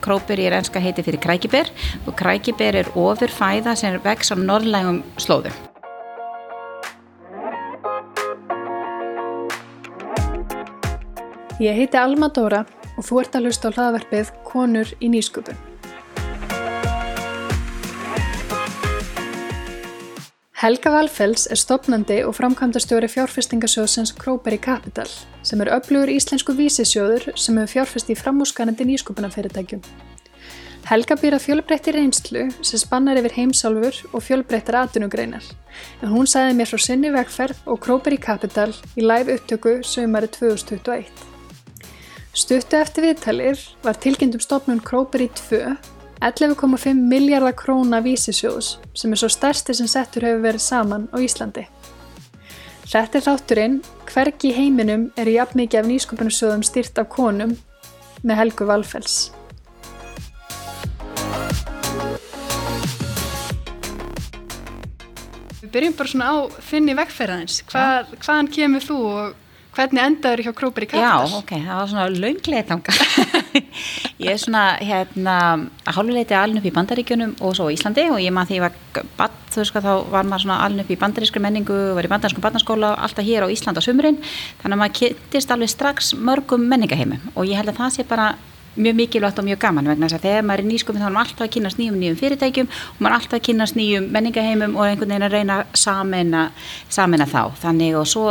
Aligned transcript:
Króperi 0.00 0.46
er 0.48 0.56
enska 0.56 0.80
heiti 0.80 1.04
fyrir 1.04 1.20
krækiber 1.20 1.68
og 2.06 2.14
krækiber 2.16 2.78
er 2.80 2.92
ofur 2.96 3.32
fæða 3.32 3.76
sem 3.76 3.98
vex 4.04 4.32
á 4.32 4.36
norðlægum 4.36 5.02
slóðum. 5.20 5.56
Ég 11.60 11.76
heiti 11.76 12.00
Alma 12.00 12.30
Dóra 12.32 12.64
og 12.96 13.04
þú 13.04 13.20
ert 13.20 13.34
að 13.36 13.50
hlusta 13.50 13.68
á 13.68 13.74
hlaðverfið 13.76 14.32
Konur 14.48 14.88
í 15.00 15.12
nýsköpun. 15.12 15.69
Helga 20.60 20.90
Valfells 20.92 21.46
er 21.48 21.56
stopnandi 21.56 22.18
og 22.28 22.34
framkvæmdastjóri 22.36 23.08
fjárfestingasjóðsins 23.08 24.10
Króperi 24.12 24.58
Capital 24.60 25.08
sem 25.40 25.60
er 25.64 25.70
öflugur 25.72 26.10
íslensku 26.12 26.52
vísisjóður 26.52 27.30
sem 27.32 27.56
hefur 27.56 27.70
fjárfest 27.72 28.10
í 28.12 28.16
framúskanandi 28.18 28.84
nýsköpunafyrirtækjum. 28.90 29.80
Helga 30.90 31.16
býr 31.16 31.38
að 31.38 31.46
fjölbreytti 31.46 31.94
reynslu 31.96 32.42
sem 32.60 32.82
spannar 32.82 33.16
yfir 33.22 33.38
heimsálfur 33.38 34.02
og 34.10 34.26
fjölbreyttar 34.26 34.82
atunugreinar 34.82 35.46
en 36.02 36.12
hún 36.12 36.28
sagði 36.28 36.58
mér 36.58 36.68
frá 36.68 36.82
sinni 36.84 37.12
vegferð 37.14 37.62
og 37.64 37.80
Króperi 37.86 38.18
Capital 38.20 38.74
í 39.00 39.06
live 39.06 39.38
upptöku 39.38 39.78
sögumari 39.80 40.28
2021. 40.28 41.08
Stuttu 42.36 42.76
eftir 42.76 43.08
viðtalir 43.08 43.64
var 43.80 43.96
tilkynntum 43.96 44.44
stopnun 44.44 44.84
Króperi 44.84 45.30
2 45.40 45.72
11,5 46.20 46.98
miljardar 47.00 47.54
króna 47.56 48.02
vísisjóðs 48.04 48.74
sem 48.92 49.14
er 49.14 49.20
svo 49.22 49.28
stærsti 49.32 49.72
sem 49.72 49.86
settur 49.88 50.26
hefur 50.28 50.42
verið 50.44 50.60
saman 50.60 51.06
á 51.08 51.16
Íslandi. 51.16 51.62
Þetta 52.90 53.16
er 53.16 53.24
þátturinn 53.24 53.78
hvergi 54.10 54.50
í 54.50 54.56
heiminum 54.58 55.06
er 55.16 55.30
jafn 55.32 55.62
mikið 55.62 55.80
af 55.80 55.88
nýsköpunarsjóðum 55.88 56.66
styrt 56.68 57.00
af 57.00 57.08
konum 57.08 57.56
með 58.20 58.36
Helgu 58.42 58.68
Valfells. 58.68 59.30
Við 65.62 65.70
byrjum 65.72 65.96
bara 66.02 66.12
svona 66.12 66.32
á 66.36 66.38
þinni 66.68 67.00
vegferðaðins. 67.00 67.62
Hvað, 67.72 68.12
hvaðan 68.20 68.52
kemur 68.58 68.84
þú 68.84 69.04
og 69.08 69.38
Hvernig 69.70 70.02
endaður 70.02 70.40
hjá 70.42 70.50
Króperi 70.58 70.86
Kapital? 70.90 71.28
Já, 71.30 71.36
ok, 71.38 71.52
það 71.62 71.76
var 71.78 71.90
svona 71.92 72.06
laungleið 72.10 72.70
þanga. 72.72 72.94
ég 74.24 74.30
er 74.32 74.40
svona, 74.40 74.64
hérna, 74.82 75.36
að 75.84 75.96
háluleiti 75.96 76.36
aln 76.38 76.60
upp 76.60 76.68
í 76.68 76.74
bandaríkjunum 76.74 77.36
og 77.40 77.56
svo 77.58 77.68
í 77.70 77.76
Íslandi 77.78 78.06
og 78.12 78.20
ég 78.22 78.34
maður 78.34 78.52
því 78.52 79.06
badd, 79.18 79.38
þú 79.50 79.62
veist 79.62 79.80
þá 79.80 79.92
var 80.12 80.28
maður 80.28 80.44
svona 80.46 80.60
aln 80.66 80.84
upp 80.84 80.92
í 80.92 80.98
bandarískri 81.00 81.42
menningu, 81.44 81.78
var 81.96 82.06
í 82.06 82.12
bandarískum 82.12 82.44
barnaskóla, 82.44 82.94
alltaf 83.00 83.26
hér 83.26 83.46
á 83.46 83.52
Ísland 83.52 83.80
á 83.80 83.82
sumurinn, 83.84 84.20
þannig 84.62 84.76
að 84.76 84.82
maður 84.84 84.96
kynntist 85.00 85.54
alveg 85.54 85.72
strax 85.72 86.14
mörgum 86.18 86.68
menningaheimum 86.70 87.34
og 87.34 87.50
ég 87.50 87.60
held 87.60 87.72
að 87.74 87.82
það 87.82 87.96
sé 87.96 88.08
bara 88.08 88.32
mjög 88.76 88.96
mikilvægt 89.00 89.38
og 89.38 89.44
mjög 89.44 89.60
gaman 89.64 89.88
vegna 89.90 90.08
þess 90.08 90.18
að 90.18 90.26
þegar 90.26 90.46
maður 90.48 90.62
er 90.62 90.68
nýsköpun 90.70 91.02
þá 91.02 91.06
er 91.06 91.14
maður 91.14 91.30
alltaf 91.30 91.46
að 91.46 91.52
kynast 91.56 91.80
nýjum 91.80 92.00
nýjum 92.00 92.18
fyrirtækjum 92.20 92.68
og 92.70 93.00
maður 93.00 93.12
er 93.12 93.18
alltaf 93.18 93.38
að 93.38 93.44
kynast 93.48 93.78
nýjum 93.78 94.08
menningaheimum 94.14 94.76
og 94.78 94.86
einhvern 94.86 95.14
veginn 95.14 95.26
að 95.26 95.36
reyna 95.36 95.56
samena, 95.74 96.44
samena 96.88 97.26
þá. 97.30 97.40
Þannig 97.62 97.96
og 97.98 98.10
svo 98.10 98.26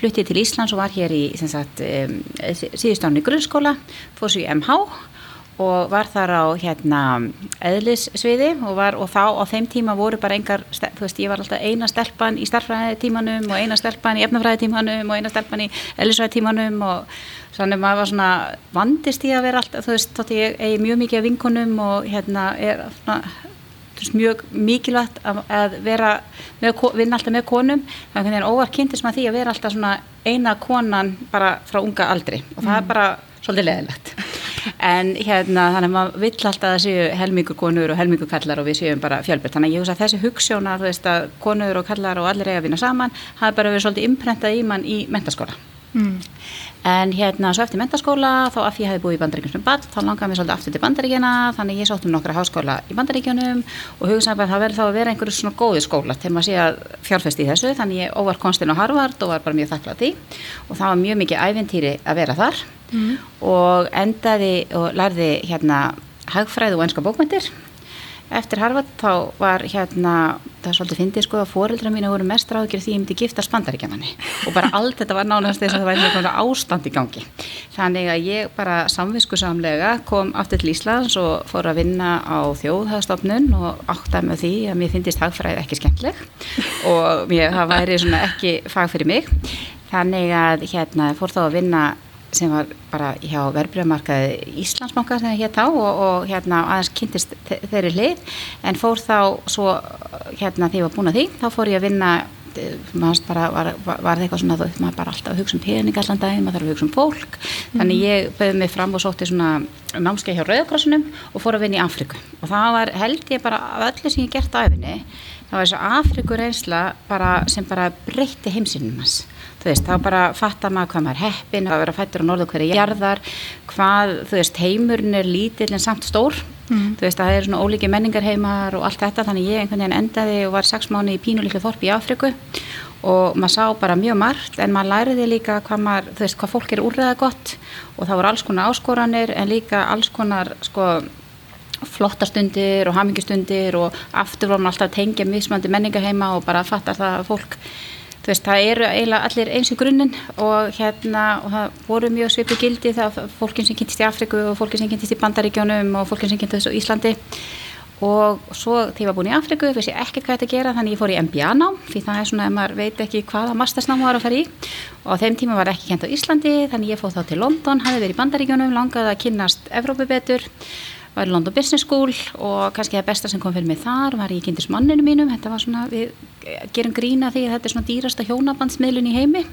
fluttið 0.00 0.30
til 0.30 0.40
Íslands 0.42 0.72
og 0.72 0.80
var 0.80 0.94
hér 0.94 1.14
í 1.14 1.24
um, 1.34 2.20
síðustánu 2.44 3.24
grunnskóla, 3.24 3.76
fór 4.16 4.32
svo 4.32 4.44
í 4.44 4.48
MH 4.48 5.12
og 5.62 5.90
var 5.92 6.08
þar 6.10 6.32
á 6.34 6.44
hérna 6.58 7.02
eðlissviði 7.62 8.50
og, 8.56 8.74
var, 8.78 8.98
og 8.98 9.06
þá 9.12 9.38
á 9.38 9.44
þeim 9.46 9.68
tíma 9.70 9.94
voru 9.98 10.18
bara 10.18 10.34
engar, 10.34 10.64
þú 10.72 11.06
veist 11.06 11.20
ég 11.22 11.30
var 11.30 11.42
alltaf 11.42 11.62
eina 11.62 11.88
stelpan 11.90 12.40
í 12.40 12.48
starfræðitímanum 12.50 13.46
og 13.50 13.56
eina 13.60 13.78
stelpan 13.78 14.18
í 14.18 14.26
efnafræðitímanum 14.26 15.10
og 15.10 15.16
eina 15.20 15.30
stelpan 15.30 15.66
í 15.66 15.70
eðlissvæðitímanum 15.96 16.82
og 16.82 17.16
Þannig 17.54 17.76
að 17.76 17.82
maður 17.84 17.98
var 18.00 18.08
svona 18.10 18.28
vandist 18.74 19.24
í 19.26 19.30
að 19.30 19.44
vera 19.46 19.60
alltaf, 19.62 19.84
þú 19.86 19.92
veist, 19.94 20.14
þátt 20.16 20.30
ég 20.34 20.56
eigi 20.58 20.78
mjög 20.82 20.96
mikið 21.04 21.18
af 21.20 21.26
vinkunum 21.28 21.74
og 21.84 22.08
hérna 22.10 22.46
er 22.58 22.80
svona, 22.96 23.34
mjög 24.18 24.42
mikilvægt 24.50 25.20
að, 25.22 25.76
vera, 25.86 26.16
með, 26.62 26.82
vinna 26.98 27.20
alltaf 27.20 27.34
með 27.36 27.46
konum. 27.46 27.84
Þannig 28.16 28.40
að 28.40 28.48
óvar 28.50 28.74
kynntist 28.74 29.06
maður 29.06 29.20
því 29.20 29.28
að 29.30 29.38
vera 29.38 29.54
alltaf 29.54 29.76
svona 29.76 29.92
eina 30.26 30.56
konan 30.58 31.14
bara 31.30 31.58
frá 31.68 31.78
unga 31.84 32.10
aldri 32.10 32.42
og 32.56 32.64
það 32.64 32.72
mm. 32.72 32.80
er 32.80 32.90
bara 32.90 33.06
svolítið 33.44 33.70
leðilegt. 33.70 34.16
En 34.78 35.14
hérna 35.16 35.68
þannig 35.74 35.90
að 35.90 35.94
maður 35.96 36.24
vill 36.24 36.32
alltaf 36.50 36.70
að 36.70 36.80
séu 36.86 37.10
helmingur 37.20 37.58
konur 37.58 37.92
og 37.92 38.00
helmingur 38.00 38.30
kallar 38.30 38.62
og 38.62 38.68
við 38.68 38.80
séum 38.80 39.02
bara 39.02 39.22
fjölbyrgt. 39.26 39.58
Þannig 39.58 39.70
að 39.70 39.76
ég 39.76 39.84
hugsa 39.84 39.96
að 39.96 40.02
þessi 40.04 40.22
hugssjóna, 40.24 40.78
að 40.78 41.28
konur 41.42 41.82
og 41.82 41.86
kallar 41.88 42.22
og 42.22 42.30
allir 42.30 42.50
eiga 42.50 42.62
að 42.62 42.66
vinna 42.68 42.80
saman, 42.80 43.14
hafi 43.42 43.56
bara 43.60 43.74
verið 43.74 43.86
svolítið 43.86 44.10
imprentað 44.10 44.58
í 44.58 44.66
mann 44.66 44.84
í 44.88 45.04
mentaskóla. 45.12 45.56
Mm. 45.94 46.18
En 46.84 47.12
hérna 47.14 47.52
svo 47.54 47.62
eftir 47.64 47.78
mentaskóla 47.78 48.30
þá 48.52 48.58
af 48.66 48.78
ég 48.82 48.90
hefði 48.90 49.02
búið 49.04 49.14
í 49.14 49.20
bandaríkjum 49.20 49.52
sem 49.54 49.62
ball 49.64 49.78
þá 49.78 50.00
langaði 50.02 50.32
mér 50.32 50.38
svolítið 50.40 50.54
aftur 50.56 50.74
til 50.74 50.80
bandaríkjana 50.82 51.30
þannig 51.54 51.78
ég 51.80 51.88
sótt 51.88 52.08
um 52.08 52.12
nokkra 52.12 52.34
háskóla 52.34 52.74
í 52.90 52.96
bandaríkjunum 52.98 53.62
og 54.00 54.10
hugsaði 54.10 54.40
bara 54.40 54.48
að 54.48 54.52
það 54.52 54.64
verði 54.64 54.78
þá 54.80 54.84
að 54.84 54.98
vera 54.98 55.14
einhverju 55.14 55.36
svona 55.38 55.58
góði 55.62 55.84
skóla 55.86 56.16
til 56.18 56.32
maður 56.34 56.48
sé 56.48 56.58
að 56.64 56.80
fjárfesti 57.06 57.46
í 57.46 57.48
þessu 57.52 57.72
þannig 57.78 58.02
ég 58.02 58.18
óvar 58.18 58.42
konstinn 58.42 58.74
á 58.74 58.80
Harvard 58.82 59.22
og 59.22 59.32
var 59.32 59.46
bara 59.46 59.60
mjög 59.60 59.70
þakklátt 59.70 60.04
í 60.04 60.10
og 60.66 60.74
það 60.74 60.88
var 60.90 61.00
mjög 61.06 61.20
mikið 61.22 61.46
æventýri 61.46 61.94
að 62.02 62.20
vera 62.20 62.36
þar 62.42 62.64
mm. 62.94 63.12
og 63.50 63.92
endaði 63.92 64.54
og 64.78 64.90
lærði 64.96 65.30
hérna 65.50 65.84
hagfræð 66.34 66.78
og 66.78 66.86
enska 66.86 67.04
bókmyndir 67.04 67.50
eftir 68.32 68.60
Harvard 68.62 68.88
þá 68.98 69.34
var 69.38 69.64
hérna 69.68 70.14
það 70.62 70.68
er 70.70 70.76
svolítið 70.78 71.00
fyndið 71.00 71.24
sko 71.26 71.40
að 71.42 71.50
fóreldra 71.50 71.90
mínu 71.92 72.10
voru 72.10 72.26
mest 72.26 72.50
ráðgjörð 72.52 72.86
því 72.86 72.94
ég 72.94 73.00
myndi 73.02 73.16
giftast 73.20 73.52
bandaríkjamanni. 73.52 74.14
Og 74.48 74.54
bara 74.56 74.70
allt 74.78 75.00
þetta 75.00 75.16
var 75.18 75.28
nánast 75.28 75.62
þess 75.62 75.76
að 75.76 75.84
það 75.84 75.90
væri 75.90 76.12
svona 76.14 76.32
ástand 76.40 76.88
í 76.88 76.94
gangi. 76.94 77.24
Þannig 77.74 78.08
að 78.14 78.30
ég 78.30 78.54
bara 78.56 78.78
samvisku 78.92 79.38
samlega 79.40 79.92
kom 80.08 80.32
aftur 80.40 80.62
til 80.62 80.72
Íslands 80.72 81.18
og 81.20 81.44
fór 81.50 81.68
að 81.70 81.82
vinna 81.82 82.16
á 82.24 82.48
þjóðhagstofnun 82.62 83.50
og 83.58 83.84
áttaði 83.92 84.30
með 84.30 84.42
því 84.44 84.54
að 84.72 84.80
mér 84.80 84.94
finnist 84.96 85.22
hagfræði 85.22 85.60
ekki 85.62 85.80
skemmtileg. 85.82 86.24
Og 86.90 87.28
mér, 87.30 87.52
það 87.54 87.72
væri 87.76 88.00
svona 88.00 88.24
ekki 88.30 88.56
fag 88.72 88.90
fyrir 88.94 89.10
mig. 89.10 89.30
Þannig 89.92 90.32
að 90.34 90.66
hérna 90.72 91.12
fór 91.18 91.30
þá 91.34 91.44
að 91.44 91.60
vinna 91.60 91.84
sem 92.36 92.52
var 92.52 92.70
bara 92.92 93.14
hjá 93.22 93.40
verbreyðmarkaði 93.54 94.54
Íslandsbanka 94.62 95.18
sem 95.20 95.30
það 95.30 95.42
hétt 95.42 95.58
á 95.60 95.66
og, 95.66 95.90
og 96.06 96.28
hérna 96.30 96.62
aðeins 96.74 96.92
kynntist 96.98 97.34
þeirri 97.48 97.92
hlið 97.94 98.38
en 98.64 98.78
fór 98.80 99.02
þá 99.02 99.18
svo 99.50 99.74
hérna 100.38 100.70
því 100.72 100.86
var 100.86 100.96
búin 100.96 101.12
að 101.12 101.20
því, 101.20 101.28
þá 101.42 101.46
fór 101.54 101.72
ég 101.72 101.80
að 101.80 101.88
vinna 101.88 102.14
maður 102.94 103.22
bara 103.26 103.44
var, 103.50 103.70
var, 103.84 104.00
var 104.04 104.20
eitthvað 104.22 104.42
svona 104.42 104.56
þú 104.58 104.66
veist 104.68 104.80
maður 104.82 104.98
bara 105.00 105.14
alltaf 105.14 105.32
að 105.32 105.40
hugsa 105.42 105.56
um 105.56 105.62
pening 105.64 105.98
allan 105.98 106.20
daginn 106.22 106.44
maður 106.46 106.56
þarf 106.56 106.66
að 106.66 106.72
hugsa 106.72 106.86
um 106.86 106.92
fólk. 106.94 107.38
Mm. 107.38 107.78
þannig 107.80 108.02
ég 108.04 108.28
bauði 108.38 108.58
mig 108.60 108.72
fram 108.72 108.94
og 108.94 109.02
sótti 109.02 109.28
svona 109.28 109.50
námskeið 109.94 110.38
hjá 110.38 110.44
Rauðakrossunum 110.48 111.06
og 111.32 111.42
fór 111.42 111.58
að 111.58 111.66
vinna 111.66 111.80
í 111.80 111.84
Afriku 111.84 112.20
og 112.40 112.50
það 112.50 112.68
var 112.78 112.92
held 113.02 113.34
ég 113.34 113.44
bara 113.44 113.60
af 113.74 113.86
öllu 113.90 114.12
sem 114.14 114.24
ég 114.24 114.34
gert 114.34 114.54
á 114.54 114.64
efinni 114.64 114.96
það 115.50 115.56
var 115.56 115.64
þessu 115.66 115.82
Afrikur 116.00 116.44
einsla 116.46 116.82
bara, 117.10 117.32
sem 117.50 117.66
bara 117.68 117.90
breytti 118.06 118.54
heimsinnum 118.54 119.02
hans 119.02 119.22
þú 119.64 119.70
veist, 119.70 119.86
þá 119.88 119.94
bara 120.04 120.22
fattar 120.36 120.72
maður 120.74 120.92
hvað 120.92 121.06
maður 121.06 121.22
heppin 121.24 121.68
að 121.70 121.82
vera 121.82 121.96
fættur 121.96 122.24
á 122.24 122.28
norðu 122.28 122.46
hverju 122.50 122.76
jarðar 122.76 123.22
hvað, 123.70 124.12
þú 124.28 124.38
veist, 124.38 124.60
heimurinn 124.60 125.16
er 125.16 125.28
lítill 125.28 125.70
en 125.72 125.82
samt 125.82 126.04
stór, 126.04 126.36
mm. 126.68 126.90
þú 127.00 127.06
veist, 127.06 127.20
það 127.20 127.38
er 127.38 127.48
svona 127.48 127.62
ólíki 127.64 127.88
menningarheimar 127.88 128.76
og 128.76 128.84
allt 128.84 129.00
þetta 129.00 129.24
þannig 129.30 129.48
ég 129.48 129.64
einhvern 129.64 129.86
veginn 129.86 129.98
endaði 129.98 130.42
og 130.44 130.56
var 130.58 130.68
sex 130.68 130.92
mánu 130.92 131.16
í 131.16 131.22
pínulíklu 131.24 131.62
þorp 131.64 131.88
í 131.88 131.92
Afriku 131.96 132.34
og 133.04 133.36
maður 133.36 133.54
sá 133.56 133.64
bara 133.80 133.96
mjög 134.00 134.20
margt 134.20 134.60
en 134.60 134.72
maður 134.72 134.92
læriði 134.92 135.26
líka 135.32 135.58
hvað 135.64 135.82
maður, 135.88 136.12
þú 136.12 136.24
veist, 136.24 136.38
hvað 136.40 136.54
fólk 136.54 136.72
er 136.72 136.84
úrreða 136.84 137.18
gott. 137.20 137.56
Og 137.98 138.08
það 138.08 138.16
voru 138.16 138.30
alls 138.30 138.44
konar 138.46 138.70
áskoranir 138.72 139.32
en 139.36 139.50
líka 139.50 139.82
alls 139.92 140.08
konar, 140.12 140.54
sko 140.64 140.86
flottastundir 141.84 142.88
og 142.88 142.96
hamingistundir 142.96 143.76
og 143.76 143.96
aftur 144.16 144.54
vorum 144.54 144.70
alltaf 144.70 144.88
að 144.88 144.96
tengja 144.96 145.26
mismandi 145.28 145.68
menningaheima 145.68 146.30
og 146.36 146.46
bara 146.46 146.64
fattar 146.64 146.96
það 146.96 147.18
að 147.18 147.28
fólk 147.28 147.58
þú 148.24 148.32
veist, 148.32 148.46
það 148.46 148.68
eru 148.70 148.86
eiginlega 148.88 149.28
allir 149.28 149.50
eins 149.52 149.72
í 149.72 149.76
grunninn 149.76 150.14
og 150.40 150.72
hérna, 150.78 151.24
og 151.44 151.52
það 151.52 151.82
voru 151.90 152.10
mjög 152.14 152.32
svipu 152.32 152.56
gildi 152.60 152.94
það 152.96 153.20
fólkin 153.36 153.68
sem 153.68 153.76
kynntist 153.76 154.00
í 154.00 154.06
Afriku 154.08 154.40
og 154.48 154.56
fólkin 154.56 154.80
sem 154.80 154.88
kynntist 154.88 155.12
í 155.12 155.20
Bandaríkjónum 155.20 155.92
og 156.00 156.08
fólkin 156.08 156.32
sem 156.32 156.40
kynntist 156.40 156.72
í 156.72 156.80
Íslandi. 156.80 157.14
Og 158.04 158.40
svo 158.56 158.88
þegar 158.88 159.00
ég 159.00 159.08
var 159.08 159.16
búin 159.16 159.28
í 159.30 159.34
Afriku 159.36 159.68
vissi 159.76 159.92
ég 159.92 160.00
ekkert 160.02 160.26
hvað 160.26 160.40
þetta 160.40 160.50
gera 160.50 160.72
þannig 160.76 160.96
ég 160.96 161.00
fór 161.00 161.12
í 161.12 161.18
MBA-nám 161.20 161.76
því 161.92 162.02
það 162.08 162.18
er 162.20 162.30
svona 162.30 162.48
að 162.48 162.56
maður 162.56 162.74
veit 162.80 163.04
ekki 163.04 163.22
hvaða 163.28 163.54
mastersnám 163.60 164.02
var 164.02 164.18
að 164.18 164.24
fara 164.24 164.40
í. 164.40 164.42
Og 165.04 165.14
á 165.14 165.20
þeim 165.20 165.38
tíma 165.38 165.60
var 165.60 165.70
ekki 165.70 165.92
kent 165.92 166.08
á 166.08 166.12
Íslandi 166.16 166.54
þannig 166.72 166.90
ég 166.96 167.00
fóð 167.00 167.20
þá 167.20 167.22
til 167.30 167.40
London, 167.44 167.84
hafi 167.86 168.02
verið 168.02 168.16
í 168.16 168.18
Bandaríkjónum 168.18 168.74
langaði 168.74 169.12
að 169.12 169.22
kynnast 169.24 169.70
Evrópu 169.70 170.08
betur 170.10 170.48
var 171.14 171.30
í 171.30 171.34
London 171.34 171.54
Business 171.54 171.86
School 171.86 172.12
og 172.38 172.74
kannski 172.76 172.98
það 172.98 173.08
besta 173.10 173.30
sem 173.30 173.42
kom 173.42 173.54
fyrir 173.54 173.68
mig 173.70 173.82
þar 173.82 174.18
var 174.20 174.34
ég 174.34 174.44
kynntist 174.44 174.72
manninu 174.72 175.04
mínum, 175.06 175.30
þetta 175.32 175.52
var 175.52 175.62
svona 175.62 175.86
við 175.92 176.14
gerum 176.74 176.94
grína 176.94 177.30
því 177.32 177.46
að 177.46 177.54
þetta 177.56 177.68
er 177.68 177.74
svona 177.74 177.88
dýrasta 177.88 178.26
hjónabandsmiðlun 178.28 179.08
í 179.08 179.14
heimi. 179.14 179.44